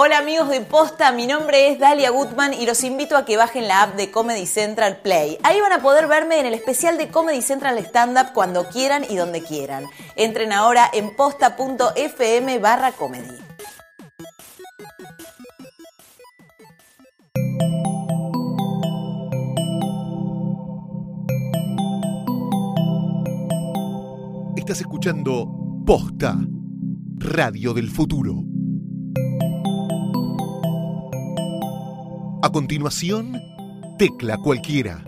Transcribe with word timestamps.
Hola 0.00 0.18
amigos 0.18 0.48
de 0.48 0.60
Posta, 0.60 1.10
mi 1.10 1.26
nombre 1.26 1.72
es 1.72 1.80
Dalia 1.80 2.10
Gutman 2.10 2.54
y 2.54 2.66
los 2.66 2.84
invito 2.84 3.16
a 3.16 3.24
que 3.24 3.36
bajen 3.36 3.66
la 3.66 3.82
app 3.82 3.96
de 3.96 4.12
Comedy 4.12 4.46
Central 4.46 4.98
Play. 4.98 5.38
Ahí 5.42 5.60
van 5.60 5.72
a 5.72 5.82
poder 5.82 6.06
verme 6.06 6.38
en 6.38 6.46
el 6.46 6.54
especial 6.54 6.96
de 6.96 7.08
Comedy 7.08 7.42
Central 7.42 7.76
Stand 7.78 8.16
Up 8.16 8.32
cuando 8.32 8.68
quieran 8.68 9.02
y 9.10 9.16
donde 9.16 9.42
quieran. 9.42 9.86
Entren 10.14 10.52
ahora 10.52 10.88
en 10.92 11.16
posta.fm 11.16 12.58
barra 12.60 12.92
comedy. 12.92 13.26
Estás 24.56 24.80
escuchando 24.80 25.48
Posta, 25.84 26.36
Radio 27.16 27.74
del 27.74 27.90
Futuro. 27.90 28.44
A 32.42 32.50
continuación, 32.52 33.40
tecla 33.98 34.36
cualquiera. 34.38 35.02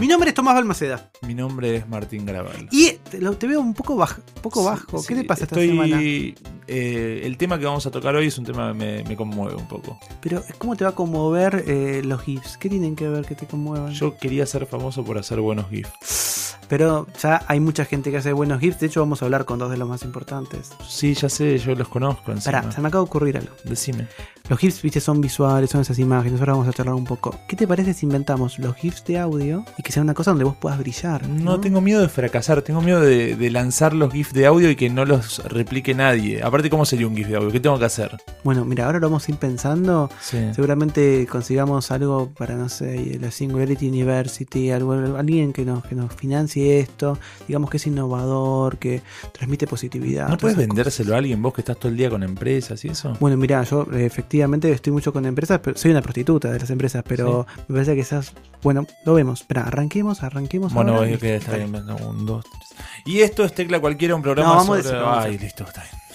Mi 0.00 0.06
nombre 0.06 0.28
es 0.28 0.34
Tomás 0.34 0.54
Balmaceda. 0.54 1.10
Mi 1.26 1.34
nombre 1.34 1.74
es 1.76 1.88
Martín 1.88 2.24
Garabal. 2.24 2.68
Y 2.70 2.92
te, 3.10 3.20
lo- 3.20 3.36
te 3.36 3.48
veo 3.48 3.60
un 3.60 3.74
poco, 3.74 3.96
baj- 3.96 4.20
poco 4.42 4.62
bajo. 4.62 5.02
¿Qué 5.02 5.14
Sí, 5.14 5.20
te 5.22 5.24
pasa 5.24 5.44
esta 5.44 5.56
estoy- 5.56 5.68
semana? 5.70 5.98
eh, 6.00 7.22
el 7.24 7.36
tema 7.36 7.58
que 7.58 7.64
vamos 7.64 7.84
a 7.86 7.90
tocar 7.90 8.14
hoy 8.14 8.28
es 8.28 8.38
un 8.38 8.44
tema 8.44 8.68
que 8.72 8.74
me, 8.78 9.02
me 9.04 9.16
conmueve 9.16 9.56
un 9.56 9.66
poco. 9.66 9.98
Pero, 10.20 10.44
¿cómo 10.58 10.76
te 10.76 10.84
va 10.84 10.90
a 10.90 10.94
conmover 10.94 11.64
eh, 11.66 12.02
los 12.04 12.22
GIFs? 12.22 12.56
¿Qué 12.58 12.68
tienen 12.68 12.94
que 12.94 13.08
ver 13.08 13.24
que 13.24 13.34
te 13.34 13.46
conmuevan? 13.46 13.92
Yo 13.92 14.16
quería 14.16 14.46
ser 14.46 14.66
famoso 14.66 15.02
por 15.04 15.18
hacer 15.18 15.40
buenos 15.40 15.68
GIFs. 15.68 16.27
Pero 16.68 17.06
ya 17.20 17.42
hay 17.48 17.60
mucha 17.60 17.84
gente 17.84 18.10
que 18.10 18.18
hace 18.18 18.32
buenos 18.32 18.60
GIFs. 18.60 18.80
De 18.80 18.86
hecho, 18.86 19.00
vamos 19.00 19.22
a 19.22 19.24
hablar 19.24 19.44
con 19.44 19.58
dos 19.58 19.70
de 19.70 19.78
los 19.78 19.88
más 19.88 20.02
importantes. 20.02 20.70
Sí, 20.86 21.14
ya 21.14 21.28
sé, 21.28 21.58
yo 21.58 21.74
los 21.74 21.88
conozco 21.88 22.32
encima. 22.32 22.60
Pará, 22.60 22.72
se 22.72 22.80
me 22.80 22.88
acaba 22.88 23.04
de 23.04 23.08
ocurrir 23.08 23.36
algo. 23.38 23.54
Decime. 23.64 24.08
Los 24.48 24.58
GIFs, 24.58 24.80
viste, 24.80 24.98
son 25.00 25.20
visuales, 25.20 25.68
son 25.68 25.82
esas 25.82 25.98
imágenes. 25.98 26.40
Ahora 26.40 26.54
vamos 26.54 26.68
a 26.68 26.72
charlar 26.72 26.94
un 26.94 27.04
poco. 27.04 27.38
¿Qué 27.46 27.54
te 27.54 27.68
parece 27.68 27.92
si 27.92 28.06
inventamos 28.06 28.58
los 28.58 28.74
GIFs 28.76 29.04
de 29.04 29.18
audio 29.18 29.62
y 29.76 29.82
que 29.82 29.92
sea 29.92 30.02
una 30.02 30.14
cosa 30.14 30.30
donde 30.30 30.44
vos 30.44 30.56
puedas 30.56 30.78
brillar? 30.78 31.28
No, 31.28 31.60
tengo 31.60 31.82
miedo 31.82 32.00
de 32.00 32.08
fracasar, 32.08 32.62
tengo 32.62 32.80
miedo 32.80 33.02
de, 33.02 33.36
de 33.36 33.50
lanzar 33.50 33.92
los 33.92 34.10
GIFs 34.10 34.32
de 34.32 34.46
audio 34.46 34.70
y 34.70 34.76
que 34.76 34.88
no 34.88 35.04
los 35.04 35.44
replique 35.44 35.92
nadie. 35.92 36.42
Aparte, 36.42 36.70
¿cómo 36.70 36.86
sería 36.86 37.06
un 37.06 37.14
GIF 37.14 37.28
de 37.28 37.36
audio? 37.36 37.50
¿Qué 37.50 37.60
tengo 37.60 37.78
que 37.78 37.84
hacer? 37.84 38.16
Bueno, 38.42 38.64
mira, 38.64 38.86
ahora 38.86 39.00
lo 39.00 39.08
vamos 39.08 39.28
a 39.28 39.32
ir 39.32 39.36
pensando. 39.36 40.08
Sí. 40.18 40.38
Seguramente 40.54 41.26
consigamos 41.26 41.90
algo 41.90 42.30
para, 42.30 42.56
no 42.56 42.70
sé, 42.70 43.18
la 43.20 43.30
Singularity 43.30 43.86
University, 43.86 44.70
algo, 44.70 44.94
alguien 44.94 45.52
que 45.52 45.66
nos, 45.66 45.84
que 45.84 45.94
nos 45.94 46.14
financie 46.14 46.80
esto, 46.80 47.18
digamos 47.46 47.68
que 47.68 47.76
es 47.76 47.86
innovador, 47.86 48.78
que 48.78 49.02
transmite 49.32 49.66
positividad. 49.66 50.30
¿No 50.30 50.38
puedes 50.38 50.56
vendérselo 50.56 51.14
a 51.14 51.18
alguien 51.18 51.42
vos 51.42 51.52
que 51.52 51.60
estás 51.60 51.78
todo 51.78 51.90
el 51.90 51.98
día 51.98 52.08
con 52.08 52.22
empresas 52.22 52.82
y 52.86 52.88
eso? 52.88 53.12
Bueno, 53.20 53.36
mira, 53.36 53.62
yo 53.64 53.86
eh, 53.92 54.08
efectivamente 54.38 54.70
estoy 54.72 54.92
mucho 54.92 55.12
con 55.12 55.26
empresas, 55.26 55.60
pero 55.62 55.76
soy 55.76 55.90
una 55.90 56.02
prostituta 56.02 56.50
de 56.52 56.60
las 56.60 56.70
empresas, 56.70 57.02
pero 57.06 57.46
me 57.66 57.74
parece 57.74 57.94
que 57.94 58.02
esas. 58.02 58.32
Bueno, 58.62 58.86
lo 59.04 59.14
vemos. 59.14 59.40
Espera, 59.40 59.62
arranquemos, 59.62 60.22
arranquemos. 60.22 60.72
Bueno, 60.72 60.94
ahora. 60.94 61.16
voy 61.20 61.28
a 61.28 61.36
está 61.36 61.56
bien, 61.56 61.74
un, 61.74 62.26
dos, 62.26 62.44
tres. 62.44 62.86
Y 63.04 63.20
esto 63.20 63.44
es 63.44 63.52
Tecla 63.52 63.80
Cualquiera, 63.80 64.14
un 64.14 64.22
programa 64.22 64.50
No, 64.50 64.56
vamos 64.56 64.76
de 64.76 64.82
sobre... 64.84 64.96
eso, 64.96 65.06
vamos 65.06 65.24
Ay, 65.24 65.38
listo, 65.38 65.64
está 65.64 65.82
bien. 65.82 66.07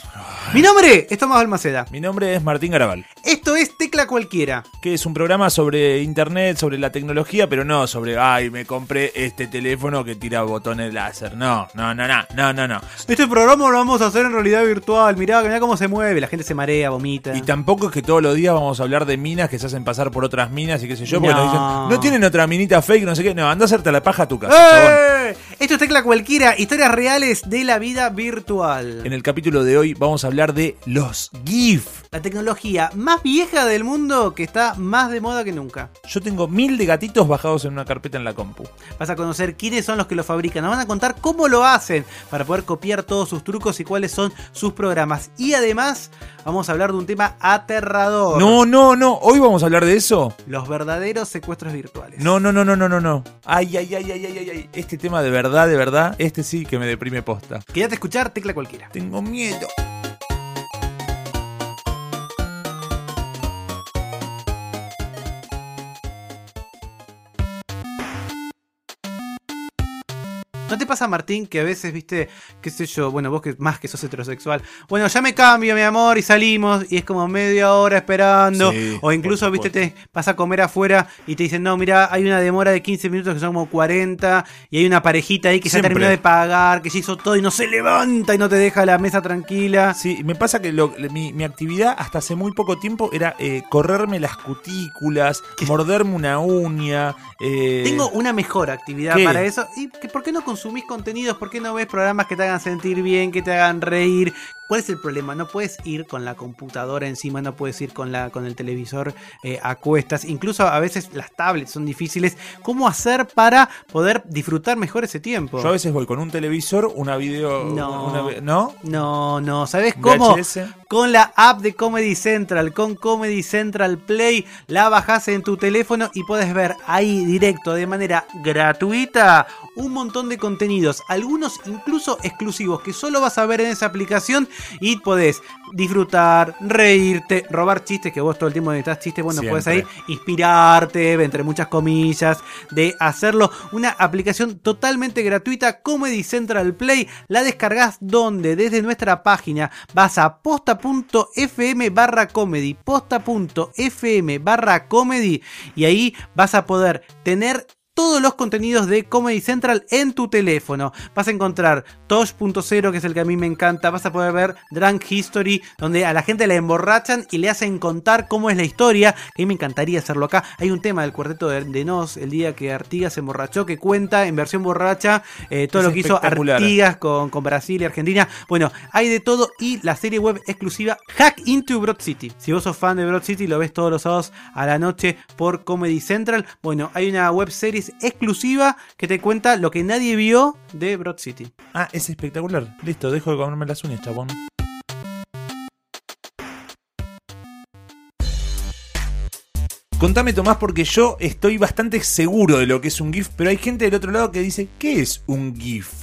Mi 0.53 0.61
nombre 0.61 1.07
es 1.09 1.17
Tomás 1.17 1.37
Balmaceda. 1.37 1.85
Mi 1.91 1.99
nombre 1.99 2.35
es 2.35 2.43
Martín 2.43 2.71
Garabal. 2.71 3.05
Esto 3.23 3.55
es 3.55 3.75
Tecla 3.77 4.05
Cualquiera. 4.07 4.63
que 4.81 4.93
es 4.93 5.05
un 5.05 5.13
programa 5.13 5.49
sobre 5.49 6.01
internet, 6.01 6.57
sobre 6.57 6.77
la 6.77 6.91
tecnología, 6.91 7.47
pero 7.47 7.63
no 7.63 7.87
sobre, 7.87 8.17
ay, 8.19 8.49
me 8.49 8.65
compré 8.65 9.11
este 9.15 9.47
teléfono 9.47 10.03
que 10.03 10.15
tira 10.15 10.43
botones 10.43 10.93
láser. 10.93 11.35
No, 11.37 11.67
no, 11.73 11.93
no, 11.95 12.07
no, 12.07 12.23
no, 12.35 12.53
no, 12.53 12.67
no. 12.67 12.81
Este 13.07 13.27
programa 13.27 13.69
lo 13.69 13.77
vamos 13.77 14.01
a 14.01 14.07
hacer 14.07 14.25
en 14.25 14.33
realidad 14.33 14.63
virtual. 14.65 15.15
Mirá, 15.17 15.41
mirá 15.41 15.59
cómo 15.59 15.77
se 15.77 15.87
mueve. 15.87 16.19
La 16.21 16.27
gente 16.27 16.43
se 16.45 16.53
marea, 16.53 16.89
vomita. 16.89 17.35
Y 17.35 17.41
tampoco 17.41 17.87
es 17.87 17.91
que 17.93 18.01
todos 18.01 18.21
los 18.21 18.35
días 18.35 18.53
vamos 18.53 18.79
a 18.79 18.83
hablar 18.83 19.05
de 19.05 19.17
minas 19.17 19.49
que 19.49 19.57
se 19.57 19.65
hacen 19.67 19.83
pasar 19.83 20.11
por 20.11 20.23
otras 20.25 20.51
minas 20.51 20.83
y 20.83 20.87
qué 20.87 20.95
sé 20.97 21.05
yo, 21.05 21.19
porque 21.21 21.33
No. 21.33 21.43
nos 21.45 21.51
dicen, 21.53 21.89
no 21.89 21.99
tienen 21.99 22.23
otra 22.23 22.45
minita 22.47 22.81
fake, 22.81 23.03
no 23.05 23.15
sé 23.15 23.23
qué. 23.23 23.33
No, 23.33 23.49
anda 23.49 23.63
a 23.63 23.67
hacerte 23.67 23.91
la 23.91 24.03
paja 24.03 24.23
a 24.23 24.27
tu 24.27 24.37
casa. 24.37 25.29
¡Eh! 25.29 25.35
Esto 25.63 25.75
es 25.75 25.79
Tecla 25.79 26.03
Cualquiera, 26.03 26.59
historias 26.59 26.91
reales 26.91 27.49
de 27.49 27.63
la 27.63 27.79
vida 27.79 28.09
virtual. 28.09 28.99
En 29.05 29.13
el 29.13 29.23
capítulo 29.23 29.63
de 29.63 29.77
hoy 29.77 29.93
vamos 29.93 30.25
a 30.25 30.27
hablar 30.27 30.53
de 30.53 30.75
los 30.85 31.31
GIF. 31.45 32.03
La 32.11 32.21
tecnología 32.21 32.91
más 32.95 33.23
vieja 33.23 33.65
del 33.65 33.85
mundo 33.85 34.35
que 34.35 34.43
está 34.43 34.75
más 34.75 35.09
de 35.09 35.21
moda 35.21 35.45
que 35.45 35.53
nunca. 35.53 35.89
Yo 36.05 36.19
tengo 36.19 36.49
mil 36.49 36.77
de 36.77 36.85
gatitos 36.85 37.29
bajados 37.29 37.63
en 37.63 37.71
una 37.71 37.85
carpeta 37.85 38.17
en 38.17 38.25
la 38.25 38.33
compu. 38.33 38.65
Vas 38.99 39.09
a 39.09 39.15
conocer 39.15 39.55
quiénes 39.55 39.85
son 39.85 39.97
los 39.97 40.05
que 40.05 40.15
lo 40.15 40.25
fabrican. 40.25 40.63
Nos 40.63 40.71
van 40.71 40.81
a 40.81 40.85
contar 40.85 41.15
cómo 41.21 41.47
lo 41.47 41.63
hacen 41.63 42.03
para 42.29 42.43
poder 42.43 42.65
copiar 42.65 43.03
todos 43.03 43.29
sus 43.29 43.43
trucos 43.45 43.79
y 43.79 43.85
cuáles 43.85 44.11
son 44.11 44.33
sus 44.51 44.73
programas. 44.73 45.31
Y 45.37 45.53
además 45.53 46.11
vamos 46.43 46.67
a 46.67 46.73
hablar 46.73 46.91
de 46.91 46.97
un 46.97 47.05
tema 47.05 47.37
aterrador. 47.39 48.37
No, 48.37 48.65
no, 48.65 48.97
no, 48.97 49.15
hoy 49.19 49.39
vamos 49.39 49.63
a 49.63 49.67
hablar 49.67 49.85
de 49.85 49.95
eso. 49.95 50.35
Los 50.45 50.67
verdaderos 50.67 51.29
secuestros 51.29 51.71
virtuales. 51.71 52.19
No, 52.19 52.37
no, 52.39 52.51
no, 52.51 52.65
no, 52.65 52.75
no, 52.75 52.89
no, 52.89 52.99
no. 52.99 53.23
Ay, 53.45 53.77
ay, 53.77 53.95
ay, 53.95 54.11
ay, 54.11 54.25
ay, 54.25 54.37
ay, 54.37 54.49
ay. 54.49 54.69
Este 54.73 54.97
tema 54.97 55.23
de 55.23 55.31
verdad, 55.31 55.52
de 55.53 55.77
verdad, 55.77 56.15
este 56.17 56.41
sí 56.43 56.65
que 56.65 56.79
me 56.79 56.87
deprime 56.87 57.21
posta. 57.21 57.61
Quédate 57.71 57.93
a 57.93 57.97
escuchar 57.97 58.31
Tecla 58.31 58.53
Cualquiera. 58.53 58.89
Tengo 58.91 59.21
miedo. 59.21 59.67
¿No 70.73 70.77
te 70.79 70.85
pasa, 70.87 71.07
Martín, 71.07 71.45
que 71.45 71.59
a 71.59 71.63
veces, 71.63 71.93
viste, 71.93 72.29
qué 72.59 72.69
sé 72.71 72.87
yo, 72.87 73.11
bueno, 73.11 73.29
vos 73.29 73.41
que 73.43 73.55
más 73.59 73.77
que 73.79 73.87
sos 73.87 74.03
heterosexual, 74.03 74.61
bueno, 74.89 75.05
ya 75.07 75.21
me 75.21 75.35
cambio, 75.35 75.75
mi 75.75 75.81
amor, 75.81 76.17
y 76.17 76.23
salimos, 76.23 76.85
y 76.91 76.97
es 76.97 77.05
como 77.05 77.27
media 77.27 77.73
hora 77.73 77.97
esperando, 77.97 78.71
Sí, 78.71 78.97
o 79.01 79.11
incluso, 79.11 79.51
viste, 79.51 79.69
te 79.69 79.93
vas 80.11 80.27
a 80.27 80.35
comer 80.35 80.61
afuera 80.61 81.07
y 81.27 81.35
te 81.35 81.43
dicen, 81.43 81.61
no, 81.61 81.77
mira, 81.77 82.09
hay 82.11 82.23
una 82.23 82.39
demora 82.39 82.71
de 82.71 82.81
15 82.81 83.09
minutos 83.11 83.35
que 83.35 83.39
son 83.39 83.49
como 83.49 83.69
40, 83.69 84.45
y 84.71 84.79
hay 84.79 84.85
una 84.87 85.03
parejita 85.03 85.49
ahí 85.49 85.59
que 85.59 85.69
Siempre. 85.69 85.89
ya 85.89 85.93
terminó 85.93 86.09
de 86.09 86.17
pagar, 86.17 86.81
que 86.81 86.89
ya 86.89 86.97
hizo 86.97 87.17
todo 87.17 87.35
y 87.35 87.41
no 87.43 87.51
se 87.51 87.67
levanta 87.67 88.33
y 88.33 88.37
no 88.39 88.49
te 88.49 88.55
deja 88.55 88.83
la 88.85 88.97
mesa 88.97 89.21
tranquila. 89.21 89.93
Sí, 89.93 90.23
me 90.23 90.33
pasa 90.33 90.59
que 90.59 90.71
lo- 90.73 90.93
mi, 91.11 91.33
mi 91.33 91.43
actividad 91.43 91.95
hasta 91.97 92.17
hace 92.17 92.33
muy 92.35 92.51
poco 92.53 92.79
tiempo 92.79 93.11
era 93.13 93.35
eh, 93.37 93.61
correrme 93.69 94.19
las 94.19 94.37
cutículas, 94.37 95.43
morderme 95.67 96.15
una 96.15 96.39
uña. 96.39 97.15
eh, 97.39 97.81
Tengo 97.83 98.09
una 98.09 98.33
mejor 98.33 98.71
actividad 98.71 99.15
¿Qué? 99.17 99.23
para 99.25 99.43
eso. 99.43 99.67
¿Y 99.75 99.89
que, 99.89 100.07
por 100.07 100.23
qué 100.23 100.31
no 100.31 100.43
consumís 100.63 100.85
contenidos? 100.85 101.35
¿Por 101.35 101.49
qué 101.49 101.59
no 101.59 101.73
ves 101.73 101.87
programas 101.87 102.25
que 102.25 102.37
te 102.37 102.43
hagan 102.43 102.61
sentir 102.61 103.01
bien, 103.01 103.33
que 103.33 103.41
te 103.41 103.51
hagan 103.51 103.81
reír? 103.81 104.33
¿Cuál 104.67 104.79
es 104.79 104.89
el 104.89 104.99
problema? 104.99 105.35
No 105.35 105.47
puedes 105.47 105.77
ir 105.83 106.07
con 106.07 106.23
la 106.25 106.35
computadora 106.35 107.07
encima, 107.07 107.41
no 107.41 107.55
puedes 107.55 107.79
ir 107.81 107.93
con, 107.93 108.11
la, 108.11 108.29
con 108.29 108.45
el 108.45 108.55
televisor 108.55 109.13
eh, 109.43 109.59
a 109.61 109.75
cuestas. 109.75 110.23
Incluso 110.25 110.67
a 110.67 110.79
veces 110.79 111.09
las 111.13 111.31
tablets 111.35 111.71
son 111.71 111.85
difíciles. 111.85 112.37
¿Cómo 112.61 112.87
hacer 112.87 113.27
para 113.27 113.69
poder 113.91 114.23
disfrutar 114.25 114.77
mejor 114.77 115.03
ese 115.03 115.19
tiempo? 115.19 115.61
Yo 115.61 115.67
a 115.67 115.71
veces 115.73 115.91
voy 115.91 116.05
con 116.05 116.17
un 116.19 116.31
televisor, 116.31 116.91
una 116.95 117.17
video. 117.17 117.65
No. 117.65 118.05
una- 118.07 118.41
¿No? 118.41 118.73
No, 118.83 119.41
no, 119.41 119.67
¿sabes 119.67 119.95
cómo? 119.99 120.33
VHS. 120.35 120.59
Con 120.87 121.11
la 121.11 121.33
app 121.35 121.59
de 121.61 121.73
Comedy 121.73 122.15
Central, 122.15 122.71
con 122.73 122.95
Comedy 122.95 123.41
Central 123.43 123.97
Play, 123.97 124.45
la 124.67 124.89
bajás 124.89 125.27
en 125.27 125.41
tu 125.43 125.57
teléfono 125.57 126.09
y 126.13 126.23
puedes 126.23 126.53
ver 126.53 126.75
ahí 126.85 127.25
directo, 127.25 127.73
de 127.73 127.87
manera 127.87 128.25
gratuita, 128.43 129.47
un 129.75 129.91
montón 129.91 130.29
de 130.29 130.37
contenidos, 130.37 131.01
algunos 131.09 131.59
incluso 131.65 132.17
exclusivos 132.23 132.81
que 132.81 132.93
solo 132.93 133.21
vas 133.21 133.37
a 133.39 133.45
ver 133.47 133.61
en 133.61 133.67
esa 133.71 133.87
aplicación 133.87 134.47
y 134.79 134.97
podés 134.97 135.41
disfrutar, 135.73 136.55
reírte, 136.59 137.45
robar 137.49 137.83
chistes, 137.83 138.13
que 138.13 138.21
vos 138.21 138.37
todo 138.37 138.47
el 138.47 138.53
tiempo 138.53 138.71
necesitas 138.71 138.99
chistes, 138.99 139.23
bueno, 139.23 139.41
puedes 139.41 139.67
ahí 139.67 139.83
inspirarte, 140.07 141.13
entre 141.13 141.43
muchas 141.43 141.67
comillas, 141.67 142.39
de 142.71 142.95
hacerlo. 142.99 143.51
Una 143.71 143.89
aplicación 143.89 144.59
totalmente 144.59 145.23
gratuita, 145.23 145.81
Comedy 145.81 146.23
Central 146.23 146.75
Play. 146.75 147.07
La 147.27 147.43
descargas 147.43 147.97
donde, 147.99 148.55
desde 148.55 148.81
nuestra 148.81 149.23
página, 149.23 149.71
vas 149.93 150.17
a 150.17 150.37
posta.fm 150.37 151.89
barra 151.89 152.27
comedy, 152.27 152.73
posta.fm 152.73 154.39
barra 154.39 154.87
comedy, 154.87 155.41
y 155.75 155.85
ahí 155.85 156.15
vas 156.35 156.55
a 156.55 156.65
poder 156.65 157.03
tener 157.23 157.65
todos 157.93 158.21
los 158.21 158.33
contenidos 158.35 158.87
de 158.87 159.05
Comedy 159.05 159.41
Central 159.41 159.85
en 159.89 160.13
tu 160.13 160.27
teléfono. 160.27 160.93
Vas 161.13 161.27
a 161.27 161.31
encontrar 161.31 161.85
Tosh.0, 162.07 162.91
que 162.91 162.97
es 162.97 163.03
el 163.03 163.13
que 163.13 163.19
a 163.19 163.25
mí 163.25 163.37
me 163.37 163.45
encanta. 163.45 163.91
Vas 163.91 164.05
a 164.05 164.11
poder 164.11 164.33
ver 164.33 164.55
Drunk 164.71 165.03
History, 165.09 165.61
donde 165.77 166.05
a 166.05 166.13
la 166.13 166.23
gente 166.23 166.47
la 166.47 166.55
emborrachan 166.55 167.27
y 167.31 167.37
le 167.37 167.49
hacen 167.49 167.79
contar 167.79 168.27
cómo 168.27 168.49
es 168.49 168.57
la 168.57 168.63
historia. 168.63 169.13
Que 169.35 169.43
a 169.43 169.45
mí 169.45 169.47
me 169.47 169.53
encantaría 169.53 169.99
hacerlo 169.99 170.25
acá. 170.25 170.43
Hay 170.57 170.71
un 170.71 170.81
tema 170.81 171.03
del 171.03 171.13
cuarteto 171.13 171.49
de, 171.49 171.63
de 171.63 171.85
Nos, 171.85 172.17
el 172.17 172.29
día 172.29 172.55
que 172.55 172.73
Artigas 172.73 173.13
se 173.13 173.19
emborrachó, 173.19 173.65
que 173.65 173.77
cuenta 173.77 174.25
en 174.25 174.35
versión 174.35 174.63
borracha 174.63 175.23
eh, 175.49 175.67
todo 175.67 175.83
Es 175.83 175.87
lo 175.87 175.93
que 175.93 175.99
hizo. 175.99 176.23
Artigas 176.23 176.97
con, 176.97 177.29
con 177.29 177.43
Brasil 177.43 177.81
y 177.81 177.85
Argentina. 177.85 178.27
Bueno, 178.47 178.71
hay 178.91 179.09
de 179.09 179.19
todo 179.19 179.51
y 179.59 179.79
la 179.83 179.95
serie 179.95 180.19
web 180.19 180.41
exclusiva 180.47 180.97
Hack 181.15 181.41
into 181.45 181.79
Broad 181.79 181.99
City. 181.99 182.31
Si 182.37 182.51
vos 182.51 182.63
sos 182.63 182.77
fan 182.77 182.97
de 182.97 183.05
Broad 183.05 183.23
City, 183.23 183.47
lo 183.47 183.59
ves 183.59 183.73
todos 183.73 183.91
los 183.91 184.01
sábados 184.01 184.31
a 184.53 184.65
la 184.65 184.79
noche 184.79 185.17
por 185.35 185.63
Comedy 185.63 185.99
Central. 185.99 186.45
Bueno, 186.61 186.89
hay 186.93 187.09
una 187.09 187.29
web 187.31 187.51
serie 187.51 187.82
exclusiva 188.01 188.77
que 188.97 189.07
te 189.07 189.19
cuenta 189.19 189.55
lo 189.57 189.71
que 189.71 189.83
nadie 189.83 190.15
vio 190.15 190.57
de 190.73 190.97
Broad 190.97 191.17
City. 191.17 191.51
Ah, 191.73 191.89
es 191.91 192.09
espectacular. 192.09 192.77
Listo, 192.83 193.11
dejo 193.11 193.31
de 193.31 193.37
comerme 193.37 193.65
las 193.65 193.83
uñas, 193.83 194.01
chabón. 194.01 194.27
Contame, 200.03 200.33
Tomás, 200.33 200.57
porque 200.57 200.83
yo 200.83 201.15
estoy 201.21 201.57
bastante 201.57 202.03
seguro 202.03 202.57
de 202.57 202.65
lo 202.65 202.81
que 202.81 202.89
es 202.89 202.99
un 202.99 203.13
GIF, 203.13 203.29
pero 203.37 203.49
hay 203.49 203.55
gente 203.55 203.85
del 203.85 203.95
otro 203.95 204.11
lado 204.11 204.31
que 204.31 204.41
dice, 204.41 204.67
¿qué 204.77 204.99
es 204.99 205.23
un 205.27 205.55
GIF? 205.57 205.93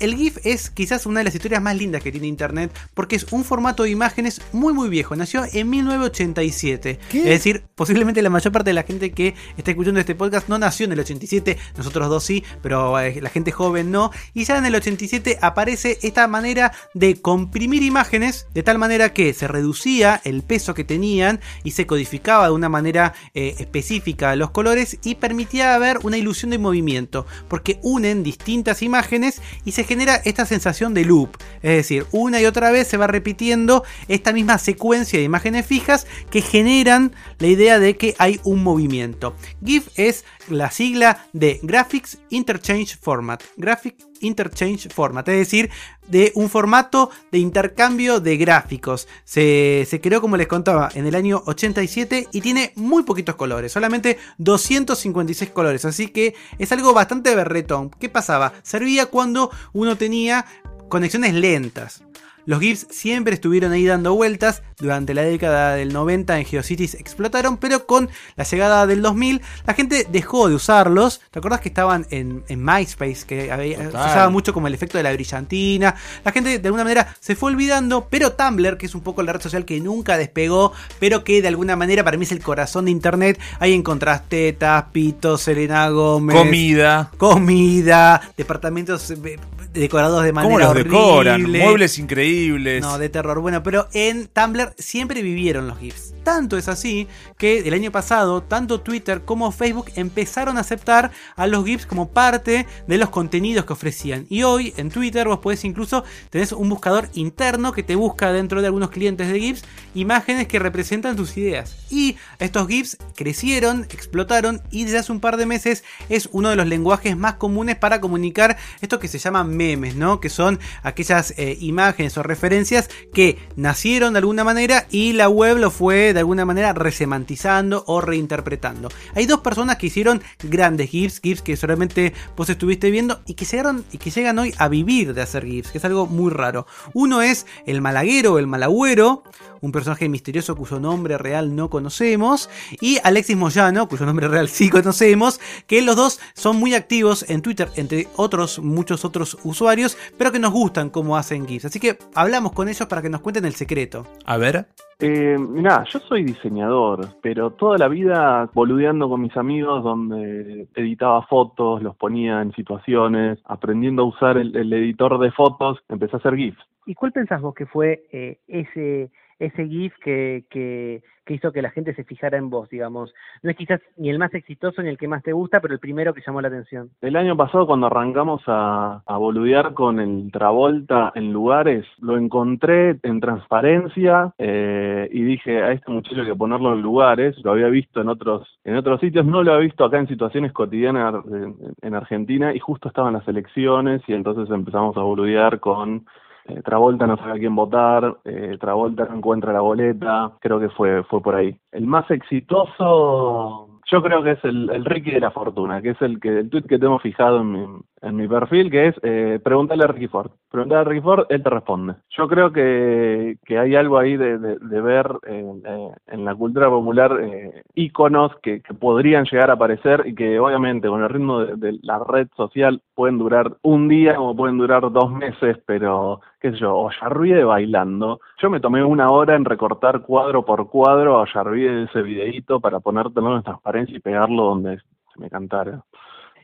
El 0.00 0.16
GIF 0.16 0.38
es 0.44 0.70
quizás 0.70 1.06
una 1.06 1.20
de 1.20 1.24
las 1.24 1.34
historias 1.34 1.62
más 1.62 1.76
lindas 1.76 2.02
que 2.02 2.12
tiene 2.12 2.26
Internet 2.26 2.72
porque 2.94 3.16
es 3.16 3.26
un 3.30 3.44
formato 3.44 3.82
de 3.82 3.90
imágenes 3.90 4.40
muy 4.52 4.72
muy 4.72 4.88
viejo. 4.88 5.16
Nació 5.16 5.44
en 5.52 5.70
1987. 5.70 6.98
¿Qué? 7.10 7.18
Es 7.18 7.24
decir, 7.24 7.64
posiblemente 7.74 8.22
la 8.22 8.30
mayor 8.30 8.52
parte 8.52 8.70
de 8.70 8.74
la 8.74 8.82
gente 8.82 9.12
que 9.12 9.34
está 9.56 9.70
escuchando 9.70 10.00
este 10.00 10.14
podcast 10.14 10.48
no 10.48 10.58
nació 10.58 10.86
en 10.86 10.92
el 10.92 11.00
87. 11.00 11.58
Nosotros 11.76 12.08
dos 12.08 12.24
sí, 12.24 12.44
pero 12.62 12.98
eh, 12.98 13.20
la 13.20 13.30
gente 13.30 13.52
joven 13.52 13.90
no. 13.90 14.10
Y 14.34 14.44
ya 14.44 14.58
en 14.58 14.66
el 14.66 14.74
87 14.74 15.38
aparece 15.40 15.98
esta 16.02 16.26
manera 16.28 16.72
de 16.94 17.20
comprimir 17.20 17.82
imágenes 17.82 18.46
de 18.54 18.62
tal 18.62 18.78
manera 18.78 19.12
que 19.12 19.32
se 19.34 19.48
reducía 19.48 20.20
el 20.24 20.42
peso 20.42 20.74
que 20.74 20.84
tenían 20.84 21.40
y 21.64 21.72
se 21.72 21.86
codificaba 21.86 22.46
de 22.46 22.52
una 22.52 22.68
manera 22.68 23.14
eh, 23.34 23.54
específica 23.58 24.36
los 24.36 24.50
colores 24.50 24.98
y 25.02 25.16
permitía 25.16 25.76
ver 25.78 25.98
una 26.02 26.16
ilusión 26.16 26.50
de 26.50 26.58
movimiento 26.58 27.26
porque 27.48 27.78
unen 27.82 28.22
distintas 28.22 28.82
imágenes 28.82 29.40
y 29.64 29.72
se 29.72 29.84
genera 29.88 30.20
esta 30.24 30.44
sensación 30.44 30.92
de 30.94 31.04
loop. 31.04 31.36
Es 31.62 31.76
decir, 31.76 32.06
una 32.12 32.40
y 32.40 32.44
otra 32.44 32.70
vez 32.70 32.86
se 32.86 32.98
va 32.98 33.06
repitiendo 33.06 33.84
esta 34.06 34.32
misma 34.32 34.58
secuencia 34.58 35.18
de 35.18 35.24
imágenes 35.24 35.66
fijas 35.66 36.06
que 36.30 36.42
generan 36.42 37.12
la 37.38 37.46
idea 37.46 37.78
de 37.78 37.96
que 37.96 38.14
hay 38.18 38.38
un 38.44 38.62
movimiento. 38.62 39.34
GIF 39.64 39.88
es 39.96 40.24
la 40.50 40.70
sigla 40.70 41.26
de 41.32 41.60
Graphics 41.62 42.18
Interchange 42.30 42.96
Format. 43.00 43.42
Graphic 43.56 43.96
Interchange 44.20 44.88
Format, 44.88 45.28
es 45.28 45.38
decir, 45.38 45.70
de 46.08 46.32
un 46.34 46.48
formato 46.48 47.10
de 47.30 47.38
intercambio 47.38 48.20
de 48.20 48.36
gráficos. 48.36 49.08
Se, 49.24 49.86
se 49.88 50.00
creó, 50.00 50.20
como 50.20 50.36
les 50.36 50.46
contaba, 50.46 50.88
en 50.94 51.06
el 51.06 51.14
año 51.14 51.42
87 51.46 52.28
y 52.32 52.40
tiene 52.40 52.72
muy 52.76 53.02
poquitos 53.02 53.36
colores, 53.36 53.72
solamente 53.72 54.18
256 54.38 55.50
colores, 55.50 55.84
así 55.84 56.08
que 56.08 56.34
es 56.58 56.72
algo 56.72 56.92
bastante 56.92 57.34
berretón. 57.34 57.90
¿Qué 57.90 58.08
pasaba? 58.08 58.54
Servía 58.62 59.06
cuando 59.06 59.50
uno 59.72 59.96
tenía 59.96 60.46
conexiones 60.88 61.34
lentas. 61.34 62.02
Los 62.48 62.60
GIFs 62.60 62.86
siempre 62.90 63.34
estuvieron 63.34 63.72
ahí 63.72 63.84
dando 63.84 64.14
vueltas. 64.14 64.62
Durante 64.78 65.12
la 65.12 65.20
década 65.22 65.74
del 65.74 65.92
90 65.92 66.38
en 66.38 66.46
GeoCities 66.46 66.94
explotaron, 66.94 67.58
pero 67.58 67.84
con 67.84 68.08
la 68.36 68.44
llegada 68.44 68.86
del 68.86 69.02
2000 69.02 69.42
la 69.66 69.74
gente 69.74 70.06
dejó 70.10 70.48
de 70.48 70.54
usarlos. 70.54 71.20
¿Te 71.30 71.40
acuerdas 71.40 71.60
que 71.60 71.68
estaban 71.68 72.06
en, 72.10 72.44
en 72.48 72.64
MySpace? 72.64 73.26
Que 73.26 73.52
había- 73.52 73.76
se 73.76 73.84
Total. 73.86 74.08
usaba 74.10 74.30
mucho 74.30 74.54
como 74.54 74.66
el 74.66 74.72
efecto 74.74 74.96
de 74.96 75.02
la 75.04 75.12
brillantina. 75.12 75.94
La 76.24 76.32
gente 76.32 76.58
de 76.58 76.66
alguna 76.68 76.84
manera 76.84 77.14
se 77.20 77.36
fue 77.36 77.50
olvidando, 77.52 78.06
pero 78.08 78.32
Tumblr, 78.32 78.78
que 78.78 78.86
es 78.86 78.94
un 78.94 79.02
poco 79.02 79.22
la 79.22 79.32
red 79.34 79.42
social 79.42 79.66
que 79.66 79.78
nunca 79.80 80.16
despegó, 80.16 80.72
pero 80.98 81.24
que 81.24 81.42
de 81.42 81.48
alguna 81.48 81.76
manera 81.76 82.02
para 82.02 82.16
mí 82.16 82.24
es 82.24 82.32
el 82.32 82.40
corazón 82.42 82.86
de 82.86 82.92
Internet. 82.92 83.38
Ahí 83.58 83.74
encontrás 83.74 84.26
tetas, 84.28 84.84
pitos, 84.92 85.42
Selena 85.42 85.88
Gómez 85.90 86.34
Comida. 86.36 87.10
comida, 87.18 88.22
departamentos 88.36 89.10
eh, 89.10 89.38
decorados 89.72 90.24
de 90.24 90.32
manera 90.32 90.54
¿Cómo 90.54 90.74
los 90.74 90.84
decoran? 90.84 91.50
Muebles 91.50 91.98
increíbles. 91.98 92.80
No, 92.82 92.98
de 92.98 93.08
terror. 93.08 93.40
Bueno, 93.40 93.62
pero 93.62 93.88
en 93.92 94.26
Tumblr 94.28 94.74
siempre 94.78 95.22
vivieron 95.22 95.66
los 95.68 95.78
GIFs. 95.78 96.14
Tanto 96.28 96.58
es 96.58 96.68
así 96.68 97.08
que 97.38 97.60
el 97.60 97.72
año 97.72 97.90
pasado, 97.90 98.42
tanto 98.42 98.82
Twitter 98.82 99.22
como 99.24 99.50
Facebook 99.50 99.90
empezaron 99.96 100.58
a 100.58 100.60
aceptar 100.60 101.10
a 101.36 101.46
los 101.46 101.64
GIFs 101.64 101.86
como 101.86 102.10
parte 102.10 102.66
de 102.86 102.98
los 102.98 103.08
contenidos 103.08 103.64
que 103.64 103.72
ofrecían. 103.72 104.26
Y 104.28 104.42
hoy 104.42 104.74
en 104.76 104.90
Twitter 104.90 105.26
vos 105.26 105.38
podés 105.38 105.64
incluso 105.64 106.04
tenés 106.28 106.52
un 106.52 106.68
buscador 106.68 107.08
interno 107.14 107.72
que 107.72 107.82
te 107.82 107.96
busca 107.96 108.30
dentro 108.30 108.60
de 108.60 108.66
algunos 108.66 108.90
clientes 108.90 109.26
de 109.26 109.40
GIFs 109.40 109.64
imágenes 109.94 110.48
que 110.48 110.58
representan 110.58 111.16
tus 111.16 111.34
ideas. 111.38 111.76
Y 111.88 112.18
estos 112.38 112.68
GIFs 112.68 112.98
crecieron, 113.16 113.84
explotaron 113.84 114.60
y 114.70 114.84
desde 114.84 114.98
hace 114.98 115.12
un 115.12 115.20
par 115.20 115.38
de 115.38 115.46
meses 115.46 115.82
es 116.10 116.28
uno 116.32 116.50
de 116.50 116.56
los 116.56 116.66
lenguajes 116.66 117.16
más 117.16 117.36
comunes 117.36 117.76
para 117.76 118.02
comunicar 118.02 118.58
esto 118.82 118.98
que 118.98 119.08
se 119.08 119.18
llama 119.18 119.44
memes, 119.44 119.96
¿no? 119.96 120.20
Que 120.20 120.28
son 120.28 120.60
aquellas 120.82 121.32
eh, 121.38 121.56
imágenes 121.58 122.18
o 122.18 122.22
referencias 122.22 122.90
que 123.14 123.38
nacieron 123.56 124.12
de 124.12 124.18
alguna 124.18 124.44
manera 124.44 124.86
y 124.90 125.14
la 125.14 125.30
web 125.30 125.56
lo 125.56 125.70
fue 125.70 126.12
de 126.18 126.22
alguna 126.22 126.44
manera 126.44 126.72
resemantizando 126.72 127.84
o 127.86 128.00
reinterpretando. 128.00 128.88
Hay 129.14 129.26
dos 129.26 129.38
personas 129.38 129.76
que 129.76 129.86
hicieron 129.86 130.20
grandes 130.42 130.90
GIFs, 130.90 131.20
GIFs 131.20 131.42
que 131.42 131.56
solamente 131.56 132.12
vos 132.36 132.50
estuviste 132.50 132.90
viendo 132.90 133.20
y 133.24 133.34
que 133.34 133.44
y 133.92 133.98
que 133.98 134.10
llegan 134.10 134.38
hoy 134.40 134.52
a 134.58 134.68
vivir 134.68 135.14
de 135.14 135.22
hacer 135.22 135.44
GIFs, 135.44 135.70
que 135.70 135.78
es 135.78 135.84
algo 135.84 136.06
muy 136.06 136.32
raro. 136.32 136.66
Uno 136.92 137.22
es 137.22 137.46
el 137.66 137.80
malaguero 137.80 138.38
el 138.38 138.48
malagüero, 138.48 139.22
un 139.60 139.72
personaje 139.72 140.08
misterioso 140.08 140.56
cuyo 140.56 140.80
nombre 140.80 141.18
real 141.18 141.54
no 141.54 141.70
conocemos, 141.70 142.50
y 142.80 142.98
Alexis 143.04 143.36
Moyano, 143.36 143.88
cuyo 143.88 144.06
nombre 144.06 144.28
real 144.28 144.48
sí 144.48 144.70
conocemos, 144.70 145.40
que 145.66 145.82
los 145.82 145.96
dos 145.96 146.20
son 146.34 146.56
muy 146.56 146.74
activos 146.74 147.28
en 147.28 147.42
Twitter, 147.42 147.68
entre 147.76 148.06
otros, 148.16 148.58
muchos 148.58 149.04
otros 149.04 149.38
usuarios, 149.44 149.96
pero 150.16 150.32
que 150.32 150.38
nos 150.38 150.52
gustan 150.52 150.90
cómo 150.90 151.16
hacen 151.16 151.46
GIFs. 151.46 151.66
Así 151.66 151.80
que 151.80 151.98
hablamos 152.14 152.52
con 152.52 152.68
ellos 152.68 152.86
para 152.86 153.02
que 153.02 153.10
nos 153.10 153.20
cuenten 153.20 153.44
el 153.44 153.54
secreto. 153.54 154.06
A 154.24 154.36
ver. 154.36 154.66
Eh, 155.00 155.36
mirá, 155.38 155.84
yo 155.92 156.00
soy 156.00 156.24
diseñador, 156.24 157.06
pero 157.22 157.50
toda 157.52 157.78
la 157.78 157.86
vida 157.86 158.50
boludeando 158.52 159.08
con 159.08 159.20
mis 159.20 159.36
amigos 159.36 159.84
donde 159.84 160.66
editaba 160.74 161.22
fotos, 161.22 161.82
los 161.82 161.94
ponía 161.94 162.42
en 162.42 162.52
situaciones, 162.52 163.38
aprendiendo 163.44 164.02
a 164.02 164.06
usar 164.06 164.38
el, 164.38 164.56
el 164.56 164.72
editor 164.72 165.20
de 165.20 165.30
fotos, 165.30 165.78
empecé 165.88 166.16
a 166.16 166.18
hacer 166.18 166.34
GIFs. 166.34 166.58
¿Y 166.86 166.94
cuál 166.94 167.12
pensás 167.12 167.40
vos 167.40 167.54
que 167.54 167.66
fue 167.66 168.06
eh, 168.10 168.38
ese 168.48 169.10
ese 169.38 169.66
GIF 169.66 169.94
que, 170.02 170.44
que, 170.50 171.02
que 171.24 171.34
hizo 171.34 171.52
que 171.52 171.62
la 171.62 171.70
gente 171.70 171.94
se 171.94 172.04
fijara 172.04 172.38
en 172.38 172.50
vos, 172.50 172.68
digamos? 172.70 173.14
No 173.42 173.50
es 173.50 173.56
quizás 173.56 173.80
ni 173.96 174.10
el 174.10 174.18
más 174.18 174.32
exitoso 174.34 174.82
ni 174.82 174.88
el 174.88 174.98
que 174.98 175.06
más 175.06 175.22
te 175.22 175.32
gusta, 175.32 175.60
pero 175.60 175.74
el 175.74 175.80
primero 175.80 176.14
que 176.14 176.22
llamó 176.26 176.40
la 176.40 176.48
atención. 176.48 176.90
El 177.00 177.16
año 177.16 177.36
pasado 177.36 177.66
cuando 177.66 177.86
arrancamos 177.86 178.42
a, 178.46 179.02
a 179.06 179.16
boludear 179.18 179.74
con 179.74 180.00
el 180.00 180.30
Travolta 180.32 181.12
en 181.14 181.32
lugares, 181.32 181.84
lo 182.00 182.16
encontré 182.16 182.98
en 183.02 183.20
transparencia 183.20 184.32
eh, 184.38 185.08
y 185.12 185.22
dije 185.22 185.62
a 185.62 185.72
este 185.72 185.92
muchacho 185.92 186.24
que 186.24 186.34
ponerlo 186.34 186.72
en 186.72 186.82
lugares, 186.82 187.36
lo 187.44 187.52
había 187.52 187.68
visto 187.68 188.00
en 188.00 188.08
otros, 188.08 188.58
en 188.64 188.76
otros 188.76 189.00
sitios, 189.00 189.26
no 189.26 189.42
lo 189.42 189.52
había 189.52 189.66
visto 189.66 189.84
acá 189.84 189.98
en 189.98 190.08
situaciones 190.08 190.52
cotidianas 190.52 191.24
en, 191.26 191.54
en 191.82 191.94
Argentina 191.94 192.54
y 192.54 192.58
justo 192.58 192.88
estaban 192.88 193.12
las 193.12 193.28
elecciones 193.28 194.02
y 194.06 194.14
entonces 194.14 194.48
empezamos 194.50 194.96
a 194.96 195.02
boludear 195.02 195.60
con 195.60 196.06
eh, 196.48 196.62
Travolta 196.64 197.06
no 197.06 197.16
sabe 197.16 197.32
a 197.32 197.38
quién 197.38 197.54
votar, 197.54 198.18
eh, 198.24 198.56
Travolta 198.60 199.04
no 199.04 199.16
encuentra 199.16 199.52
la 199.52 199.60
boleta, 199.60 200.32
creo 200.40 200.58
que 200.58 200.70
fue, 200.70 201.04
fue 201.04 201.20
por 201.20 201.34
ahí. 201.34 201.56
El 201.72 201.86
más 201.86 202.10
exitoso, 202.10 203.80
yo 203.90 204.02
creo 204.02 204.22
que 204.22 204.32
es 204.32 204.44
el, 204.44 204.70
el 204.70 204.84
Ricky 204.84 205.10
de 205.10 205.20
la 205.20 205.30
Fortuna, 205.30 205.82
que 205.82 205.90
es 205.90 206.02
el 206.02 206.20
que 206.20 206.40
el 206.40 206.50
tweet 206.50 206.62
que 206.62 206.78
tengo 206.78 206.98
fijado 206.98 207.40
en 207.40 207.52
mi, 207.52 207.66
en 208.02 208.16
mi 208.16 208.28
perfil, 208.28 208.70
que 208.70 208.88
es 208.88 208.94
eh, 209.02 209.40
preguntarle 209.42 209.84
a 209.84 209.88
Ricky 209.88 210.08
Ford. 210.08 210.30
Preguntarle 210.50 210.82
a 210.82 210.84
Ricky 210.84 211.02
Ford, 211.02 211.26
él 211.28 211.42
te 211.42 211.50
responde. 211.50 211.94
Yo 212.10 212.28
creo 212.28 212.52
que, 212.52 213.38
que 213.44 213.58
hay 213.58 213.74
algo 213.74 213.98
ahí 213.98 214.16
de, 214.16 214.38
de, 214.38 214.80
ver 214.80 215.10
eh, 215.26 215.44
eh, 215.64 215.90
en 216.06 216.24
la 216.24 216.34
cultura 216.34 216.68
popular 216.68 217.18
eh, 217.20 217.62
íconos 217.74 218.32
que, 218.42 218.60
que 218.60 218.74
podrían 218.74 219.24
llegar 219.24 219.50
a 219.50 219.54
aparecer 219.54 220.04
y 220.06 220.14
que 220.14 220.38
obviamente 220.38 220.88
con 220.88 221.02
el 221.02 221.08
ritmo 221.08 221.40
de, 221.40 221.78
la 221.82 221.98
red 221.98 222.28
social 222.36 222.82
pueden 222.94 223.18
durar 223.18 223.56
un 223.62 223.88
día 223.88 224.20
o 224.20 224.34
pueden 224.34 224.58
durar 224.58 224.90
dos 224.92 225.10
meses, 225.12 225.58
pero 225.66 226.20
qué 226.40 226.52
sé 226.52 226.58
yo, 226.58 226.76
Ollarvide 226.76 227.44
bailando. 227.44 228.20
Yo 228.40 228.50
me 228.50 228.60
tomé 228.60 228.84
una 228.84 229.10
hora 229.10 229.34
en 229.36 229.44
recortar 229.44 230.02
cuadro 230.02 230.44
por 230.44 230.68
cuadro 230.68 231.18
a 231.18 231.22
Ollarvide 231.22 231.84
ese 231.84 232.02
videíto 232.02 232.60
para 232.60 232.80
ponértelo 232.80 233.36
en 233.36 233.42
transparencia 233.42 233.96
y 233.96 234.00
pegarlo 234.00 234.44
donde 234.44 234.78
me 235.16 235.28
cantara. 235.28 235.82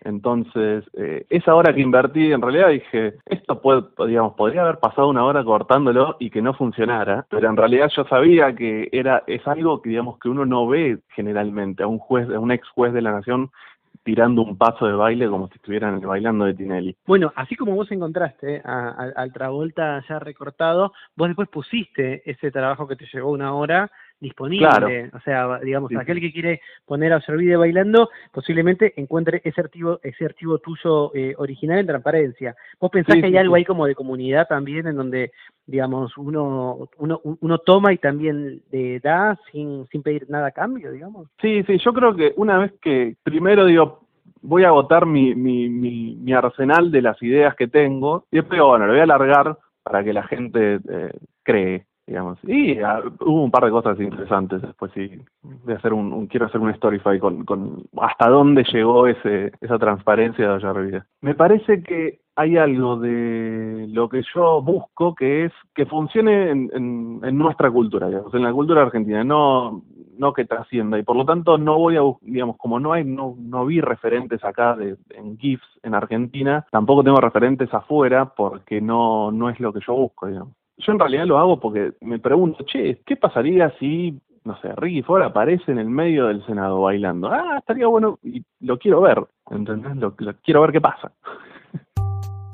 Entonces, 0.04 0.84
eh, 0.94 1.26
esa 1.30 1.54
hora 1.54 1.74
que 1.74 1.80
invertí, 1.80 2.32
en 2.32 2.42
realidad 2.42 2.68
dije, 2.68 3.14
esto 3.26 3.60
puede, 3.60 3.82
digamos, 4.06 4.34
podría 4.34 4.62
haber 4.62 4.78
pasado 4.78 5.08
una 5.08 5.24
hora 5.24 5.42
cortándolo 5.44 6.16
y 6.18 6.30
que 6.30 6.42
no 6.42 6.54
funcionara, 6.54 7.26
pero 7.30 7.48
en 7.48 7.56
realidad 7.56 7.90
yo 7.96 8.04
sabía 8.04 8.54
que 8.54 8.88
era, 8.92 9.22
es 9.26 9.46
algo 9.46 9.80
que, 9.82 9.90
digamos, 9.90 10.18
que 10.18 10.28
uno 10.28 10.44
no 10.44 10.66
ve 10.66 10.98
generalmente 11.14 11.82
a 11.82 11.86
un 11.86 11.98
juez, 11.98 12.28
a 12.30 12.38
un 12.38 12.52
ex 12.52 12.68
juez 12.68 12.92
de 12.92 13.02
la 13.02 13.12
nación 13.12 13.50
tirando 14.02 14.42
un 14.42 14.58
paso 14.58 14.86
de 14.86 14.92
baile 14.92 15.28
como 15.30 15.48
si 15.48 15.54
estuvieran 15.54 15.98
bailando 16.02 16.44
de 16.44 16.52
Tinelli. 16.52 16.94
Bueno, 17.06 17.32
así 17.36 17.56
como 17.56 17.74
vos 17.74 17.90
encontraste 17.90 18.60
a- 18.62 19.10
al 19.16 19.32
Travolta 19.32 20.04
ya 20.06 20.18
recortado, 20.18 20.92
vos 21.16 21.28
después 21.28 21.48
pusiste 21.48 22.28
ese 22.30 22.50
trabajo 22.50 22.86
que 22.86 22.96
te 22.96 23.06
llevó 23.10 23.30
una 23.30 23.54
hora 23.54 23.90
disponible. 24.24 24.66
Claro. 24.66 24.88
O 25.12 25.20
sea, 25.20 25.58
digamos, 25.60 25.90
Sí, 25.90 25.96
aquel 25.96 26.20
que 26.20 26.32
quiere 26.32 26.60
poner 26.84 27.12
a 27.12 27.16
Ollarvide 27.18 27.56
bailando, 27.56 28.10
posiblemente 28.32 28.92
encuentre 28.96 29.40
ese 29.44 29.60
archivo, 29.60 30.00
ese 30.02 30.24
archivo 30.24 30.58
tuyo 30.58 31.14
eh, 31.14 31.34
original 31.38 31.78
en 31.78 31.86
transparencia. 31.86 32.56
¿Vos 32.80 32.90
pensás 32.90 33.14
Sí, 33.14 33.20
que 33.20 33.26
hay 33.26 33.32
sí, 33.32 33.38
algo 33.38 33.54
ahí 33.54 33.64
como 33.64 33.86
de 33.86 33.94
comunidad 33.94 34.48
también 34.48 34.86
en 34.86 34.96
donde, 34.96 35.30
digamos, 35.66 36.16
uno, 36.16 36.88
uno, 36.98 37.20
uno 37.22 37.58
toma 37.58 37.92
y 37.92 37.98
también 37.98 38.62
le 38.72 38.98
da 39.00 39.38
sin, 39.52 39.86
sin 39.88 40.02
pedir 40.02 40.28
nada 40.28 40.48
a 40.48 40.52
cambio, 40.52 40.90
digamos? 40.90 41.28
Sí, 41.40 41.62
sí, 41.64 41.78
yo 41.78 41.92
creo 41.92 42.16
que 42.16 42.32
una 42.36 42.58
vez 42.58 42.72
que, 42.80 43.16
primero 43.22 43.66
digo, 43.66 44.00
voy 44.42 44.64
a 44.64 44.68
agotar 44.68 45.06
mi, 45.06 45.34
mi, 45.34 45.68
mi, 45.68 46.16
mi 46.16 46.32
arsenal 46.32 46.90
de 46.90 47.02
las 47.02 47.22
ideas 47.22 47.54
que 47.54 47.68
tengo 47.68 48.24
y 48.30 48.36
después, 48.36 48.60
bueno, 48.60 48.86
lo 48.86 48.92
voy 48.92 49.00
a 49.00 49.04
alargar 49.04 49.56
para 49.82 50.02
que 50.02 50.12
la 50.12 50.22
gente 50.24 50.80
eh, 50.88 51.12
cree 51.42 51.86
digamos. 52.06 52.38
Y 52.44 52.78
ah, 52.80 53.02
hubo 53.20 53.44
un 53.44 53.50
par 53.50 53.64
de 53.64 53.70
cosas 53.70 53.98
interesantes 54.00 54.62
después 54.62 54.92
sí. 54.94 55.10
De 55.64 55.74
hacer 55.74 55.92
un, 55.92 56.26
quiero 56.26 56.46
hacer 56.46 56.60
un 56.60 56.74
Storyfy 56.74 57.18
con, 57.18 57.44
con 57.44 57.84
hasta 58.00 58.28
dónde 58.28 58.64
llegó 58.72 59.06
ese, 59.06 59.52
esa 59.60 59.78
transparencia 59.78 60.46
de 60.46 60.54
Ollarvide. 60.54 61.02
Me 61.20 61.34
parece 61.34 61.82
que 61.82 62.20
hay 62.36 62.56
algo 62.56 62.96
de 62.96 63.86
lo 63.90 64.08
que 64.08 64.22
yo 64.34 64.60
busco 64.60 65.14
que 65.14 65.46
es 65.46 65.52
que 65.74 65.86
funcione 65.86 66.50
en, 66.50 66.70
en, 67.22 67.38
nuestra 67.38 67.70
cultura, 67.70 68.08
digamos, 68.08 68.34
en 68.34 68.42
la 68.42 68.52
cultura 68.52 68.82
argentina, 68.82 69.22
no, 69.22 69.82
no 70.18 70.32
que 70.32 70.44
trascienda. 70.44 70.98
Y 70.98 71.04
por 71.04 71.16
lo 71.16 71.24
tanto 71.24 71.58
no 71.58 71.78
voy 71.78 71.96
a, 71.96 72.02
digamos, 72.22 72.56
como 72.56 72.80
no 72.80 72.92
hay, 72.92 73.04
no, 73.04 73.36
no 73.38 73.66
vi 73.66 73.80
referentes 73.80 74.42
acá 74.44 74.74
de, 74.74 74.96
en 75.10 75.38
GIFs 75.38 75.66
en 75.82 75.94
Argentina, 75.94 76.66
tampoco 76.72 77.04
tengo 77.04 77.20
referentes 77.20 77.72
afuera 77.72 78.26
porque 78.36 78.80
no, 78.80 79.30
no 79.30 79.48
es 79.48 79.60
lo 79.60 79.72
que 79.72 79.80
yo 79.86 79.94
busco, 79.94 80.26
digamos. 80.26 80.54
Yo 80.78 80.92
en 80.92 80.98
realidad 80.98 81.26
lo 81.26 81.38
hago 81.38 81.60
porque 81.60 81.92
me 82.00 82.18
pregunto, 82.18 82.64
che, 82.64 83.00
¿qué 83.06 83.16
pasaría 83.16 83.70
si, 83.78 84.18
no 84.44 84.56
sé, 84.60 84.72
Ricky 84.76 85.02
Ford 85.02 85.22
aparece 85.22 85.70
en 85.72 85.78
el 85.78 85.88
medio 85.88 86.26
del 86.26 86.44
Senado 86.46 86.80
bailando? 86.82 87.28
Ah, 87.32 87.58
estaría 87.58 87.86
bueno 87.86 88.18
y 88.22 88.44
lo 88.60 88.78
quiero 88.78 89.00
ver, 89.00 89.24
¿entendés? 89.50 89.96
Lo, 89.96 90.14
lo- 90.18 90.34
quiero 90.42 90.62
ver 90.62 90.72
qué 90.72 90.80
pasa. 90.80 91.12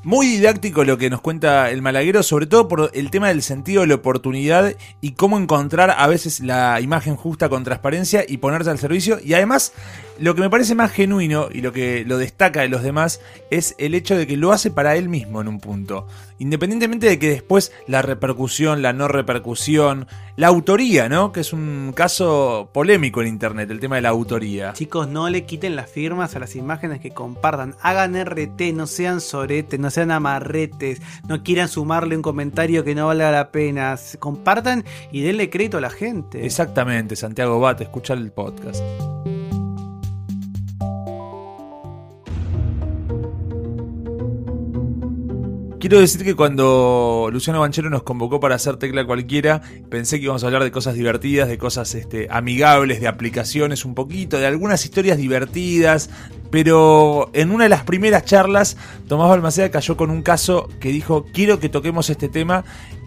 Muy 0.02 0.26
didáctico 0.28 0.82
lo 0.84 0.96
que 0.96 1.10
nos 1.10 1.20
cuenta 1.20 1.70
el 1.70 1.82
malaguero, 1.82 2.22
sobre 2.22 2.46
todo 2.46 2.68
por 2.68 2.90
el 2.94 3.10
tema 3.10 3.28
del 3.28 3.42
sentido 3.42 3.82
de 3.82 3.88
la 3.88 3.96
oportunidad 3.96 4.74
y 5.02 5.12
cómo 5.12 5.38
encontrar 5.38 5.90
a 5.90 6.06
veces 6.06 6.40
la 6.40 6.80
imagen 6.80 7.16
justa 7.16 7.50
con 7.50 7.64
transparencia 7.64 8.24
y 8.26 8.38
ponerse 8.38 8.70
al 8.70 8.78
servicio. 8.78 9.18
Y 9.22 9.34
además, 9.34 9.74
lo 10.18 10.34
que 10.34 10.40
me 10.40 10.48
parece 10.48 10.74
más 10.74 10.90
genuino 10.90 11.48
y 11.52 11.60
lo 11.60 11.74
que 11.74 12.06
lo 12.06 12.16
destaca 12.16 12.62
de 12.62 12.70
los 12.70 12.82
demás 12.82 13.20
es 13.50 13.74
el 13.76 13.94
hecho 13.94 14.16
de 14.16 14.26
que 14.26 14.38
lo 14.38 14.52
hace 14.52 14.70
para 14.70 14.96
él 14.96 15.10
mismo 15.10 15.42
en 15.42 15.48
un 15.48 15.60
punto. 15.60 16.06
Independientemente 16.38 17.06
de 17.06 17.18
que 17.18 17.28
después 17.28 17.70
la 17.86 18.00
repercusión, 18.00 18.80
la 18.80 18.94
no 18.94 19.06
repercusión, 19.06 20.08
la 20.40 20.46
autoría, 20.46 21.10
¿no? 21.10 21.32
Que 21.32 21.40
es 21.40 21.52
un 21.52 21.92
caso 21.94 22.70
polémico 22.72 23.20
en 23.20 23.28
Internet, 23.28 23.70
el 23.70 23.78
tema 23.78 23.96
de 23.96 24.00
la 24.00 24.08
autoría. 24.08 24.72
Chicos, 24.72 25.06
no 25.06 25.28
le 25.28 25.44
quiten 25.44 25.76
las 25.76 25.90
firmas 25.90 26.34
a 26.34 26.38
las 26.38 26.56
imágenes 26.56 26.98
que 27.00 27.10
compartan. 27.10 27.74
Hagan 27.82 28.16
RT, 28.16 28.72
no 28.72 28.86
sean 28.86 29.20
soretes, 29.20 29.78
no 29.78 29.90
sean 29.90 30.10
amarretes, 30.10 31.02
no 31.28 31.42
quieran 31.42 31.68
sumarle 31.68 32.16
un 32.16 32.22
comentario 32.22 32.84
que 32.84 32.94
no 32.94 33.08
valga 33.08 33.30
la 33.30 33.52
pena. 33.52 33.98
Compartan 34.18 34.86
y 35.12 35.20
denle 35.20 35.50
crédito 35.50 35.76
a 35.76 35.82
la 35.82 35.90
gente. 35.90 36.46
Exactamente, 36.46 37.16
Santiago 37.16 37.60
Bate, 37.60 37.84
escuchar 37.84 38.16
el 38.16 38.32
podcast. 38.32 38.82
Quiero 45.80 45.98
decir 45.98 46.22
que 46.24 46.36
cuando 46.36 47.30
Luciano 47.32 47.60
Banchero 47.60 47.88
nos 47.88 48.02
convocó 48.02 48.38
para 48.38 48.54
hacer 48.54 48.76
tecla 48.76 49.06
cualquiera, 49.06 49.62
pensé 49.88 50.18
que 50.18 50.24
íbamos 50.24 50.44
a 50.44 50.46
hablar 50.46 50.62
de 50.62 50.70
cosas 50.70 50.94
divertidas, 50.94 51.48
de 51.48 51.56
cosas 51.56 51.94
este, 51.94 52.28
amigables, 52.30 53.00
de 53.00 53.08
aplicaciones 53.08 53.86
un 53.86 53.94
poquito, 53.94 54.38
de 54.38 54.46
algunas 54.46 54.84
historias 54.84 55.16
divertidas, 55.16 56.10
pero 56.50 57.30
en 57.32 57.50
una 57.50 57.64
de 57.64 57.70
las 57.70 57.84
primeras 57.84 58.26
charlas, 58.26 58.76
Tomás 59.08 59.30
Balmaceda 59.30 59.70
cayó 59.70 59.96
con 59.96 60.10
un 60.10 60.20
caso 60.20 60.68
que 60.80 60.90
dijo, 60.90 61.24
quiero 61.32 61.60
que 61.60 61.70
toquemos 61.70 62.10
este 62.10 62.28
tema. 62.28 62.62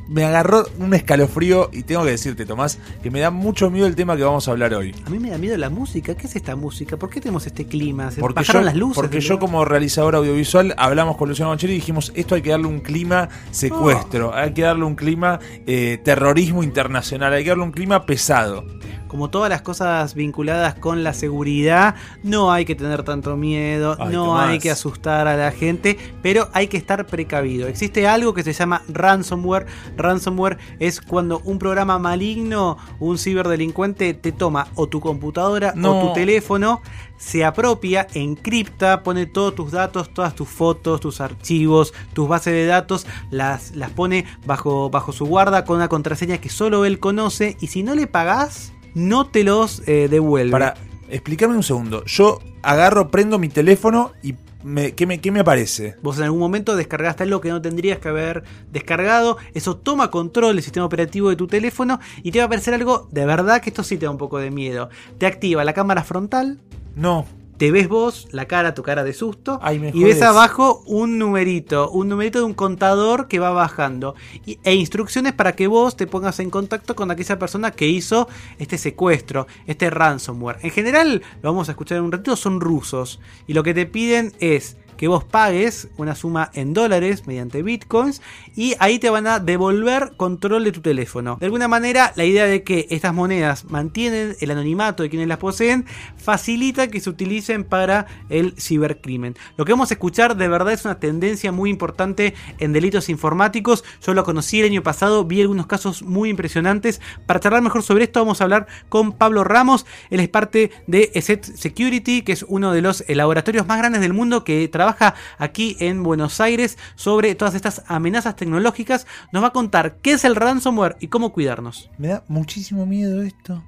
Me 0.07 0.25
agarró 0.25 0.65
un 0.79 0.93
escalofrío 0.93 1.69
y 1.71 1.83
tengo 1.83 2.03
que 2.03 2.11
decirte, 2.11 2.45
Tomás, 2.45 2.77
que 3.01 3.09
me 3.09 3.19
da 3.19 3.31
mucho 3.31 3.69
miedo 3.69 3.87
el 3.87 3.95
tema 3.95 4.17
que 4.17 4.23
vamos 4.23 4.47
a 4.47 4.51
hablar 4.51 4.73
hoy. 4.73 4.93
A 5.05 5.09
mí 5.09 5.17
me 5.19 5.29
da 5.29 5.37
miedo 5.37 5.55
la 5.57 5.69
música. 5.69 6.15
¿Qué 6.15 6.27
es 6.27 6.35
esta 6.35 6.55
música? 6.55 6.97
¿Por 6.97 7.09
qué 7.09 7.21
tenemos 7.21 7.45
este 7.47 7.65
clima? 7.65 8.11
¿Se 8.11 8.19
Porque 8.19 8.41
bajaron 8.41 8.63
yo, 8.63 8.65
las 8.65 8.75
luces? 8.75 8.95
porque 8.95 9.21
yo 9.21 9.39
como 9.39 9.63
realizador 9.65 10.15
audiovisual 10.15 10.75
hablamos 10.77 11.15
con 11.17 11.29
Luciano 11.29 11.49
Banchero 11.49 11.71
y 11.71 11.77
dijimos, 11.77 12.11
esto 12.15 12.35
hay 12.35 12.41
que 12.41 12.49
darle 12.49 12.67
un 12.67 12.81
clima 12.81 13.29
secuestro, 13.51 14.33
hay 14.35 14.53
que 14.53 14.63
darle 14.63 14.83
un 14.85 14.95
clima 14.95 15.39
eh, 15.65 15.99
terrorismo 16.03 16.63
internacional, 16.63 17.31
hay 17.33 17.43
que 17.43 17.49
darle 17.49 17.63
un 17.63 17.71
clima 17.71 18.05
pesado. 18.05 18.65
Como 19.13 19.29
todas 19.29 19.47
las 19.47 19.61
cosas 19.61 20.15
vinculadas 20.15 20.73
con 20.73 21.03
la 21.03 21.13
seguridad, 21.13 21.93
no 22.23 22.51
hay 22.51 22.65
que 22.65 22.73
tener 22.73 23.03
tanto 23.03 23.37
miedo, 23.37 23.95
Ay, 23.99 24.11
no 24.11 24.25
Tomás. 24.25 24.49
hay 24.49 24.57
que 24.57 24.71
asustar 24.71 25.27
a 25.27 25.37
la 25.37 25.51
gente, 25.51 25.99
pero 26.23 26.49
hay 26.51 26.65
que 26.67 26.77
estar 26.77 27.05
precavido. 27.05 27.67
Existe 27.67 28.07
algo 28.07 28.33
que 28.33 28.41
se 28.41 28.53
llama 28.53 28.81
ransomware. 28.87 29.67
Ransomware 29.97 30.57
es 30.79 30.99
cuando 30.99 31.41
un 31.45 31.59
programa 31.59 31.99
maligno, 31.99 32.77
un 32.99 33.19
ciberdelincuente 33.19 34.15
te 34.15 34.31
toma 34.31 34.69
o 34.73 34.87
tu 34.87 34.99
computadora 34.99 35.73
No. 35.75 35.99
o 35.99 36.07
tu 36.07 36.13
teléfono, 36.13 36.81
se 37.15 37.45
apropia, 37.45 38.07
encripta, 38.15 39.03
pone 39.03 39.27
todos 39.27 39.53
tus 39.53 39.71
datos, 39.71 40.11
todas 40.11 40.33
tus 40.33 40.49
fotos, 40.49 40.99
tus 41.01 41.21
archivos, 41.21 41.93
tus 42.13 42.27
bases 42.27 42.53
de 42.53 42.65
datos, 42.65 43.05
las, 43.29 43.75
las 43.75 43.91
pone 43.91 44.25
bajo, 44.47 44.89
bajo 44.89 45.11
su 45.11 45.27
guarda 45.27 45.65
con 45.65 45.75
una 45.75 45.87
contraseña 45.87 46.39
que 46.39 46.49
solo 46.49 46.83
él 46.85 46.97
conoce 46.97 47.57
y 47.61 47.67
si 47.67 47.83
no 47.83 47.93
le 47.93 48.07
pagás, 48.07 48.73
no 48.93 49.27
te 49.27 49.43
los 49.43 49.81
eh, 49.87 50.07
devuelve. 50.09 50.51
Para, 50.51 50.75
explícame 51.09 51.55
un 51.55 51.63
segundo, 51.63 52.03
yo 52.05 52.39
agarro, 52.61 53.09
prendo 53.09 53.39
mi 53.39 53.49
teléfono 53.49 54.11
y 54.21 54.35
me, 54.63 54.93
¿qué, 54.93 55.05
me, 55.05 55.19
¿qué 55.19 55.31
me 55.31 55.41
aparece? 55.41 55.97
Vos 56.01 56.17
en 56.17 56.23
algún 56.23 56.39
momento 56.39 56.75
descargaste 56.75 57.23
algo 57.23 57.41
que 57.41 57.49
no 57.49 57.61
tendrías 57.61 57.99
que 57.99 58.07
haber 58.07 58.43
descargado. 58.71 59.37
Eso 59.53 59.75
toma 59.75 60.09
control 60.09 60.55
del 60.55 60.63
sistema 60.63 60.85
operativo 60.85 61.29
de 61.29 61.35
tu 61.35 61.47
teléfono 61.47 61.99
y 62.23 62.31
te 62.31 62.39
va 62.39 62.43
a 62.43 62.47
aparecer 62.47 62.73
algo 62.73 63.07
de 63.11 63.25
verdad 63.25 63.61
que 63.61 63.69
esto 63.69 63.83
sí 63.83 63.97
te 63.97 64.05
da 64.05 64.11
un 64.11 64.17
poco 64.17 64.39
de 64.39 64.51
miedo. 64.51 64.89
Te 65.17 65.25
activa 65.25 65.63
la 65.63 65.73
cámara 65.73 66.03
frontal, 66.03 66.59
No, 66.95 67.25
te 67.57 67.71
ves 67.71 67.87
vos, 67.87 68.27
la 68.31 68.45
cara, 68.45 68.73
tu 68.73 68.83
cara 68.83 69.03
de 69.03 69.13
susto, 69.13 69.59
Ay, 69.61 69.91
y 69.93 70.03
ves 70.03 70.21
abajo 70.21 70.83
un 70.85 71.17
numerito, 71.19 71.89
un 71.91 72.09
numerito 72.09 72.39
de 72.39 72.45
un 72.45 72.53
contador 72.53 73.27
que 73.27 73.39
va 73.39 73.51
bajando, 73.51 74.15
y- 74.45 74.59
e 74.63 74.73
instrucciones 74.73 75.33
para 75.33 75.55
que 75.55 75.67
vos 75.67 75.95
te 75.95 76.07
pongas 76.07 76.39
en 76.39 76.49
contacto 76.49 76.95
con 76.95 77.11
aquella 77.11 77.37
persona 77.39 77.71
que 77.71 77.87
hizo 77.87 78.27
este 78.57 78.77
secuestro, 78.77 79.47
este 79.67 79.89
ransomware. 79.89 80.57
En 80.63 80.71
general, 80.71 81.21
lo 81.41 81.51
vamos 81.51 81.69
a 81.69 81.73
escuchar 81.73 81.99
en 81.99 82.05
un 82.05 82.11
ratito, 82.11 82.35
son 82.35 82.59
rusos, 82.59 83.19
y 83.47 83.53
lo 83.53 83.63
que 83.63 83.73
te 83.73 83.85
piden 83.85 84.33
es 84.39 84.77
que 84.97 85.07
vos 85.07 85.23
pagues 85.23 85.89
una 85.97 86.15
suma 86.15 86.51
en 86.53 86.73
dólares 86.73 87.27
mediante 87.27 87.63
bitcoins 87.63 88.21
y 88.55 88.75
ahí 88.79 88.99
te 88.99 89.09
van 89.09 89.27
a 89.27 89.39
devolver 89.39 90.13
control 90.17 90.63
de 90.63 90.71
tu 90.71 90.81
teléfono. 90.81 91.37
De 91.39 91.45
alguna 91.45 91.67
manera, 91.67 92.13
la 92.15 92.25
idea 92.25 92.45
de 92.45 92.63
que 92.63 92.87
estas 92.89 93.13
monedas 93.13 93.65
mantienen 93.65 94.35
el 94.39 94.51
anonimato 94.51 95.03
de 95.03 95.09
quienes 95.09 95.27
las 95.27 95.37
poseen 95.37 95.85
facilita 96.17 96.87
que 96.87 96.99
se 96.99 97.09
utilicen 97.09 97.63
para 97.63 98.05
el 98.29 98.53
cibercrimen. 98.57 99.35
Lo 99.57 99.65
que 99.65 99.71
vamos 99.71 99.91
a 99.91 99.95
escuchar 99.95 100.35
de 100.35 100.47
verdad 100.47 100.73
es 100.73 100.85
una 100.85 100.99
tendencia 100.99 101.51
muy 101.51 101.69
importante 101.69 102.33
en 102.59 102.73
delitos 102.73 103.09
informáticos. 103.09 103.83
Yo 104.05 104.13
lo 104.13 104.23
conocí 104.23 104.59
el 104.59 104.67
año 104.67 104.83
pasado, 104.83 105.25
vi 105.25 105.41
algunos 105.41 105.67
casos 105.67 106.03
muy 106.03 106.29
impresionantes. 106.29 107.01
Para 107.25 107.39
charlar 107.39 107.61
mejor 107.61 107.83
sobre 107.83 108.05
esto 108.05 108.19
vamos 108.19 108.41
a 108.41 108.43
hablar 108.43 108.67
con 108.89 109.13
Pablo 109.13 109.43
Ramos. 109.43 109.85
Él 110.09 110.19
es 110.19 110.29
parte 110.29 110.71
de 110.87 111.11
ESET 111.13 111.43
Security, 111.43 112.21
que 112.21 112.33
es 112.33 112.45
uno 112.47 112.71
de 112.71 112.81
los 112.81 113.03
laboratorios 113.07 113.67
más 113.67 113.77
grandes 113.77 114.01
del 114.01 114.13
mundo 114.13 114.43
que 114.43 114.67
trabaja 114.67 114.82
aquí 115.37 115.75
en 115.79 116.03
Buenos 116.03 116.39
Aires 116.41 116.77
sobre 116.95 117.35
todas 117.35 117.55
estas 117.55 117.89
amenazas 117.89 118.35
tecnológicas. 118.35 119.07
Nos 119.31 119.43
va 119.43 119.47
a 119.47 119.53
contar 119.53 119.95
qué 120.01 120.11
es 120.11 120.25
el 120.25 120.35
ransomware 120.35 120.95
y 120.99 121.07
cómo 121.07 121.33
cuidarnos. 121.33 121.89
me 121.97 122.09
da 122.09 122.23
muchísimo 122.27 122.85
miedo 122.85 123.21
esto. 123.21 123.63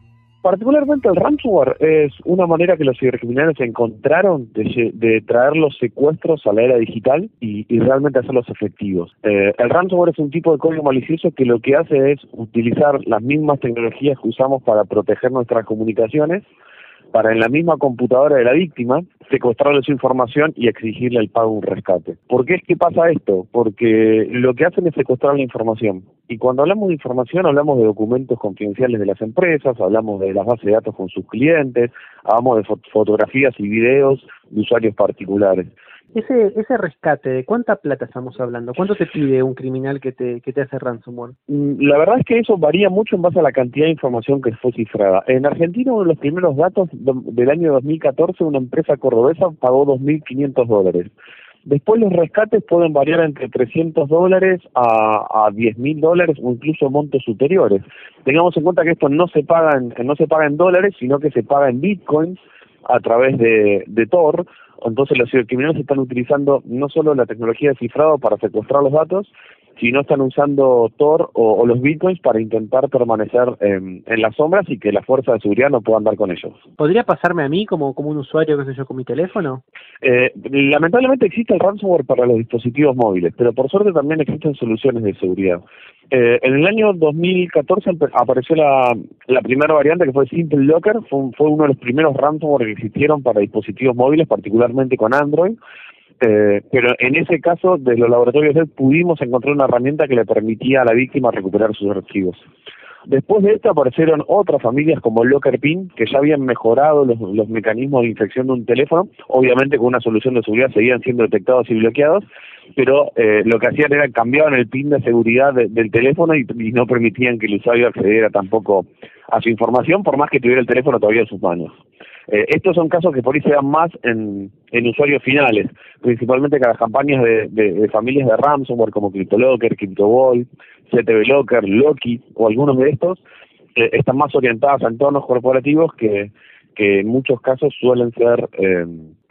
Particularmente 0.45 1.09
el 1.09 1.15
ransomware 1.15 1.75
es 1.79 2.13
una 2.23 2.45
manera 2.45 2.77
que 2.77 2.83
los 2.83 2.99
cibercriminales 2.99 3.59
encontraron 3.59 4.47
de 4.53 5.23
traer 5.25 5.55
los 5.55 5.75
secuestros 5.79 6.45
a 6.45 6.53
la 6.53 6.61
era 6.61 6.77
digital 6.77 7.31
y, 7.39 7.65
y 7.67 7.79
realmente 7.79 8.19
hacerlos 8.19 8.47
efectivos. 8.49 9.11
Eh, 9.23 9.55
el 9.57 9.69
ransomware 9.71 10.11
es 10.11 10.19
un 10.19 10.29
tipo 10.29 10.51
de 10.51 10.59
código 10.59 10.83
malicioso 10.83 11.31
que 11.31 11.45
lo 11.45 11.59
que 11.61 11.75
hace 11.75 12.11
es 12.11 12.19
utilizar 12.31 12.99
las 13.07 13.23
mismas 13.23 13.59
tecnologías 13.59 14.19
que 14.21 14.27
usamos 14.27 14.61
para 14.61 14.85
proteger 14.85 15.31
nuestras 15.31 15.65
comunicaciones 15.65 16.43
para 17.11 17.31
en 17.31 17.39
la 17.39 17.49
misma 17.49 17.77
computadora 17.77 18.35
de 18.35 18.43
la 18.43 18.53
víctima 18.53 18.99
secuestrarle 19.29 19.81
su 19.81 19.91
información 19.91 20.53
y 20.55 20.67
exigirle 20.67 21.19
el 21.19 21.29
pago 21.29 21.51
un 21.51 21.61
rescate. 21.61 22.15
¿Por 22.27 22.45
qué 22.45 22.55
es 22.55 22.63
que 22.63 22.75
pasa 22.75 23.09
esto? 23.09 23.47
Porque 23.51 24.27
lo 24.31 24.53
que 24.53 24.65
hacen 24.65 24.87
es 24.87 24.93
secuestrar 24.93 25.35
la 25.35 25.41
información. 25.41 26.03
Y 26.27 26.37
cuando 26.37 26.61
hablamos 26.63 26.87
de 26.89 26.95
información 26.95 27.45
hablamos 27.45 27.77
de 27.77 27.85
documentos 27.85 28.39
confidenciales 28.39 28.99
de 28.99 29.05
las 29.05 29.21
empresas, 29.21 29.79
hablamos 29.79 30.19
de 30.19 30.33
las 30.33 30.45
bases 30.45 30.65
de 30.65 30.71
datos 30.73 30.95
con 30.95 31.09
sus 31.09 31.25
clientes, 31.27 31.91
hablamos 32.23 32.57
de 32.57 32.63
fo- 32.63 32.79
fotografías 32.91 33.53
y 33.59 33.67
videos 33.67 34.25
de 34.49 34.61
usuarios 34.61 34.95
particulares. 34.95 35.67
Ese, 36.13 36.53
ese 36.55 36.77
rescate, 36.77 37.29
¿de 37.29 37.43
cuánta 37.43 37.75
plata 37.75 38.05
estamos 38.05 38.39
hablando? 38.39 38.73
¿Cuánto 38.73 38.95
te 38.95 39.05
pide 39.05 39.43
un 39.43 39.53
criminal 39.53 39.99
que 39.99 40.13
te, 40.13 40.39
que 40.41 40.53
te 40.53 40.61
hace 40.61 40.79
ransomware? 40.79 41.33
Mm, 41.47 41.81
La 41.81 41.97
verdad 41.97 42.19
es 42.19 42.25
que 42.25 42.39
eso 42.39 42.57
varía 42.57 42.89
mucho 42.89 43.15
en 43.15 43.21
base 43.21 43.39
a 43.39 43.43
la 43.43 43.51
cantidad 43.51 43.85
de 43.85 43.91
información 43.91 44.41
que 44.41 44.53
fue 44.53 44.71
cifrada. 44.71 45.23
En 45.27 45.45
Argentina, 45.45 45.91
uno 45.91 46.03
de 46.03 46.09
los 46.09 46.17
primeros 46.17 46.55
datos 46.55 46.89
del 46.91 47.49
año 47.49 47.73
2014, 47.73 48.43
una 48.43 48.59
empresa 48.59 48.95
cordobesa 48.97 49.51
pagó 49.59 49.85
2.500 49.85 50.67
dólares. 50.67 51.11
Después 51.65 51.99
los 51.99 52.13
rescates 52.13 52.63
pueden 52.63 52.93
variar 52.93 53.21
entre 53.21 53.49
300 53.49 54.07
dólares 54.07 54.61
a, 54.75 55.47
a 55.47 55.51
10.000 55.51 55.99
dólares 55.99 56.37
o 56.41 56.51
incluso 56.51 56.91
montos 56.91 57.23
superiores. 57.25 57.81
Tengamos 58.23 58.55
en 58.55 58.63
cuenta 58.63 58.83
que 58.83 58.91
esto 58.91 59.09
no 59.09 59.27
se 59.27 59.43
paga 59.43 59.77
en, 59.77 59.93
no 60.05 60.15
se 60.15 60.27
paga 60.27 60.45
en 60.45 60.57
dólares, 60.57 60.93
sino 60.99 61.17
que 61.19 61.31
se 61.31 61.41
paga 61.41 61.69
en 61.69 61.81
bitcoins 61.81 62.39
a 62.85 62.99
través 62.99 63.37
de, 63.37 63.83
de 63.87 64.07
Tor. 64.07 64.45
Entonces 64.85 65.17
los 65.17 65.29
cibercriminales 65.29 65.79
están 65.81 65.99
utilizando 65.99 66.61
no 66.65 66.89
solo 66.89 67.15
la 67.15 67.25
tecnología 67.25 67.69
de 67.69 67.77
cifrado 67.77 68.17
para 68.17 68.37
secuestrar 68.37 68.83
los 68.83 68.93
datos, 68.93 69.31
sino 69.79 70.01
están 70.01 70.21
usando 70.21 70.91
Tor 70.97 71.29
o, 71.33 71.53
o 71.61 71.65
los 71.65 71.81
bitcoins 71.81 72.19
para 72.21 72.39
intentar 72.41 72.87
permanecer 72.89 73.55
en, 73.59 74.03
en 74.05 74.21
las 74.21 74.35
sombras 74.35 74.65
y 74.69 74.79
que 74.79 74.91
las 74.91 75.05
fuerzas 75.05 75.35
de 75.35 75.39
seguridad 75.41 75.69
no 75.69 75.81
puedan 75.81 76.03
dar 76.03 76.15
con 76.15 76.31
ellos. 76.31 76.53
¿Podría 76.77 77.03
pasarme 77.03 77.43
a 77.43 77.49
mí 77.49 77.65
como, 77.65 77.93
como 77.93 78.09
un 78.09 78.17
usuario, 78.17 78.57
qué 78.57 78.65
sé 78.65 78.73
yo, 78.75 78.85
con 78.85 78.97
mi 78.97 79.03
teléfono? 79.03 79.63
Eh, 80.01 80.31
lamentablemente 80.51 81.25
existe 81.25 81.53
el 81.53 81.59
ransomware 81.59 82.05
para 82.05 82.25
los 82.25 82.37
dispositivos 82.37 82.95
móviles, 82.95 83.33
pero 83.37 83.53
por 83.53 83.69
suerte 83.69 83.91
también 83.91 84.21
existen 84.21 84.55
soluciones 84.55 85.03
de 85.03 85.13
seguridad. 85.15 85.61
Eh, 86.11 86.39
en 86.43 86.53
el 86.53 86.67
año 86.67 86.93
2014 86.93 87.89
empe- 87.91 88.11
apareció 88.13 88.55
la, 88.55 88.95
la 89.27 89.41
primera 89.41 89.73
variante 89.73 90.05
que 90.05 90.13
fue 90.13 90.27
Simple 90.27 90.63
Locker, 90.63 90.97
fue, 91.09 91.19
un- 91.19 91.33
fue 91.33 91.49
uno 91.49 91.63
de 91.63 91.69
los 91.69 91.77
primeros 91.77 92.15
ransomware 92.15 92.65
que 92.67 92.71
existieron 92.73 93.23
para 93.23 93.41
dispositivos 93.41 93.95
móviles, 93.95 94.27
particularmente 94.27 94.97
con 94.97 95.13
Android. 95.13 95.53
Eh, 96.21 96.61
pero 96.71 96.95
en 96.99 97.15
ese 97.15 97.39
caso, 97.41 97.77
desde 97.77 97.99
los 97.99 98.09
laboratorios 98.09 98.55
de 98.55 98.65
pudimos 98.65 99.21
encontrar 99.21 99.53
una 99.53 99.65
herramienta 99.65 100.07
que 100.07 100.15
le 100.15 100.25
permitía 100.25 100.81
a 100.81 100.85
la 100.85 100.93
víctima 100.93 101.31
recuperar 101.31 101.73
sus 101.75 101.91
archivos. 101.91 102.37
Después 103.05 103.43
de 103.43 103.53
esto 103.53 103.69
aparecieron 103.69 104.23
otras 104.27 104.61
familias 104.61 104.99
como 104.99 105.23
Locker 105.23 105.59
Pin, 105.59 105.89
que 105.95 106.05
ya 106.11 106.17
habían 106.17 106.41
mejorado 106.41 107.05
los, 107.05 107.49
mecanismos 107.49 108.01
de 108.01 108.09
infección 108.09 108.47
de 108.47 108.53
un 108.53 108.65
teléfono, 108.65 109.07
obviamente 109.27 109.77
con 109.77 109.87
una 109.87 109.99
solución 109.99 110.33
de 110.33 110.41
seguridad 110.41 110.71
seguían 110.73 111.01
siendo 111.01 111.21
detectados 111.23 111.69
y 111.69 111.75
bloqueados, 111.75 112.23
pero 112.75 113.11
eh, 113.15 113.43
lo 113.45 113.59
que 113.59 113.67
hacían 113.67 113.93
era 113.93 114.09
cambiaban 114.09 114.55
el 114.55 114.67
pin 114.67 114.89
de 114.89 115.01
seguridad 115.01 115.53
de- 115.53 115.67
del 115.67 115.91
teléfono 115.91 116.33
y 116.33 116.45
no 116.71 116.87
permitían 116.87 117.37
que 117.37 117.45
el 117.45 117.55
usuario 117.57 117.87
accediera 117.87 118.31
tampoco 118.31 118.87
a 119.29 119.39
su 119.39 119.49
información, 119.49 120.01
por 120.01 120.17
más 120.17 120.31
que 120.31 120.39
tuviera 120.39 120.61
el 120.61 120.67
teléfono 120.67 120.99
todavía 120.99 121.21
en 121.21 121.27
sus 121.27 121.41
manos. 121.41 121.71
Eh, 122.27 122.45
estos 122.49 122.75
son 122.75 122.89
casos 122.89 123.13
que 123.13 123.21
por 123.21 123.35
ahí 123.35 123.41
se 123.41 123.49
dan 123.51 123.67
más 123.67 123.91
en, 124.03 124.51
usuarios 124.87 125.23
finales, 125.23 125.67
principalmente 126.01 126.59
que 126.59 126.67
las 126.67 126.77
campañas 126.77 127.23
de, 127.23 127.47
de- 127.49 127.87
familias 127.89 128.27
de 128.27 128.37
ransomware 128.37 128.91
como 128.91 129.11
CryptoLocker, 129.11 129.75
CryptoVault, 129.75 130.47
CTV 130.91 131.27
Locker, 131.27 131.67
Loki 131.67 132.21
o 132.35 132.47
algunos 132.47 132.77
de 132.77 132.89
estos, 132.89 133.19
eh, 133.75 133.89
están 133.93 134.17
más 134.17 134.33
orientadas 134.35 134.83
a 134.83 134.87
entornos 134.87 135.25
corporativos 135.25 135.93
que, 135.95 136.31
que 136.75 136.99
en 137.01 137.07
muchos 137.07 137.39
casos 137.41 137.73
suelen 137.79 138.11
ser 138.13 138.49
eh, 138.53 138.85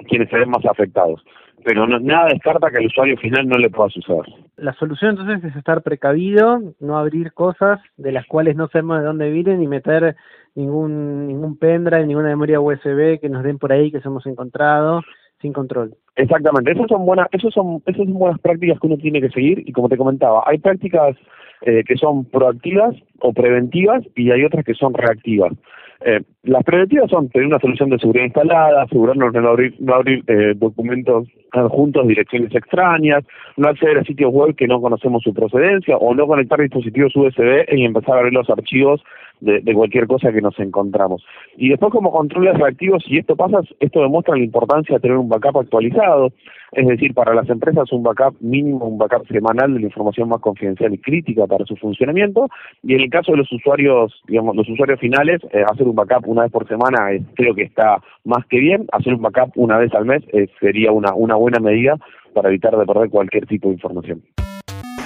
quienes 0.08 0.28
se 0.30 0.38
ven 0.38 0.50
más 0.50 0.64
afectados. 0.64 1.24
Pero 1.64 1.86
no- 1.86 1.98
nada 1.98 2.28
descarta 2.28 2.70
que 2.70 2.78
al 2.78 2.86
usuario 2.86 3.16
final 3.16 3.48
no 3.48 3.56
le 3.56 3.70
pueda 3.70 3.88
suceder. 3.88 4.24
La 4.56 4.74
solución 4.74 5.12
entonces 5.12 5.42
es 5.44 5.56
estar 5.56 5.82
precavido, 5.82 6.60
no 6.80 6.98
abrir 6.98 7.32
cosas 7.32 7.80
de 7.96 8.12
las 8.12 8.26
cuales 8.26 8.54
no 8.54 8.68
sabemos 8.68 8.98
de 9.00 9.04
dónde 9.06 9.30
vienen 9.30 9.62
y 9.62 9.66
meter 9.66 10.14
ningún 10.54 11.26
ningún 11.26 11.56
pendrive, 11.58 12.06
ninguna 12.06 12.28
memoria 12.28 12.60
USB 12.60 13.18
que 13.20 13.28
nos 13.28 13.42
den 13.42 13.58
por 13.58 13.72
ahí 13.72 13.90
que 13.90 14.00
se 14.00 14.08
hemos 14.08 14.26
encontrado 14.26 15.02
sin 15.40 15.52
control. 15.52 15.94
Exactamente, 16.16 16.70
esas 16.72 16.86
son 16.88 17.04
buenas, 17.04 17.28
esos 17.32 17.52
son, 17.52 17.82
esas 17.86 18.04
son 18.04 18.14
buenas 18.14 18.40
prácticas 18.40 18.78
que 18.78 18.86
uno 18.86 18.96
tiene 18.96 19.20
que 19.20 19.30
seguir 19.30 19.62
y 19.66 19.72
como 19.72 19.88
te 19.88 19.96
comentaba, 19.96 20.42
hay 20.46 20.58
prácticas 20.58 21.16
eh, 21.62 21.82
que 21.84 21.96
son 21.96 22.24
proactivas 22.26 22.94
o 23.20 23.32
preventivas 23.32 24.02
y 24.14 24.30
hay 24.30 24.44
otras 24.44 24.64
que 24.64 24.74
son 24.74 24.94
reactivas. 24.94 25.52
Eh, 26.00 26.20
las 26.42 26.64
preventivas 26.64 27.10
son 27.10 27.28
tener 27.30 27.46
una 27.46 27.58
solución 27.58 27.90
de 27.90 27.98
seguridad 27.98 28.24
instalada, 28.24 28.82
asegurarnos 28.82 29.32
de 29.32 29.40
no 29.40 29.48
abrir, 29.48 29.74
no 29.78 29.94
abrir 29.94 30.22
eh, 30.26 30.54
documentos 30.56 31.28
adjuntos, 31.52 32.06
direcciones 32.06 32.54
extrañas, 32.54 33.24
no 33.56 33.68
acceder 33.68 33.98
a 33.98 34.04
sitios 34.04 34.32
web 34.32 34.54
que 34.54 34.66
no 34.66 34.80
conocemos 34.80 35.22
su 35.22 35.32
procedencia 35.32 35.96
o 35.96 36.14
no 36.14 36.26
conectar 36.26 36.60
dispositivos 36.60 37.14
USB 37.14 37.64
y 37.72 37.84
empezar 37.84 38.16
a 38.16 38.18
abrir 38.18 38.34
los 38.34 38.50
archivos 38.50 39.02
de, 39.44 39.74
cualquier 39.74 40.06
cosa 40.06 40.32
que 40.32 40.40
nos 40.40 40.58
encontramos. 40.58 41.24
Y 41.56 41.68
después 41.68 41.92
como 41.92 42.10
controles 42.10 42.58
reactivos, 42.58 43.04
si 43.06 43.18
esto 43.18 43.36
pasa, 43.36 43.60
esto 43.80 44.00
demuestra 44.00 44.36
la 44.36 44.44
importancia 44.44 44.96
de 44.96 45.00
tener 45.00 45.16
un 45.16 45.28
backup 45.28 45.58
actualizado, 45.58 46.32
es 46.72 46.86
decir, 46.86 47.14
para 47.14 47.34
las 47.34 47.48
empresas 47.48 47.92
un 47.92 48.02
backup 48.02 48.36
mínimo, 48.40 48.86
un 48.86 48.98
backup 48.98 49.26
semanal 49.28 49.74
de 49.74 49.80
la 49.80 49.86
información 49.86 50.28
más 50.28 50.40
confidencial 50.40 50.92
y 50.92 50.98
crítica 50.98 51.46
para 51.46 51.64
su 51.64 51.76
funcionamiento, 51.76 52.48
y 52.82 52.94
en 52.94 53.02
el 53.02 53.10
caso 53.10 53.32
de 53.32 53.38
los 53.38 53.52
usuarios, 53.52 54.12
digamos, 54.26 54.56
los 54.56 54.68
usuarios 54.68 54.98
finales, 54.98 55.40
eh, 55.52 55.64
hacer 55.70 55.86
un 55.86 55.94
backup 55.94 56.26
una 56.26 56.42
vez 56.42 56.52
por 56.52 56.66
semana 56.66 57.12
eh, 57.12 57.22
creo 57.34 57.54
que 57.54 57.62
está 57.62 57.98
más 58.24 58.44
que 58.46 58.58
bien, 58.58 58.86
hacer 58.92 59.14
un 59.14 59.22
backup 59.22 59.52
una 59.56 59.78
vez 59.78 59.94
al 59.94 60.06
mes 60.06 60.22
eh, 60.32 60.48
sería 60.60 60.90
una, 60.92 61.14
una 61.14 61.36
buena 61.36 61.60
medida 61.60 61.96
para 62.32 62.48
evitar 62.48 62.76
de 62.76 62.84
perder 62.84 63.10
cualquier 63.10 63.46
tipo 63.46 63.68
de 63.68 63.74
información. 63.74 64.22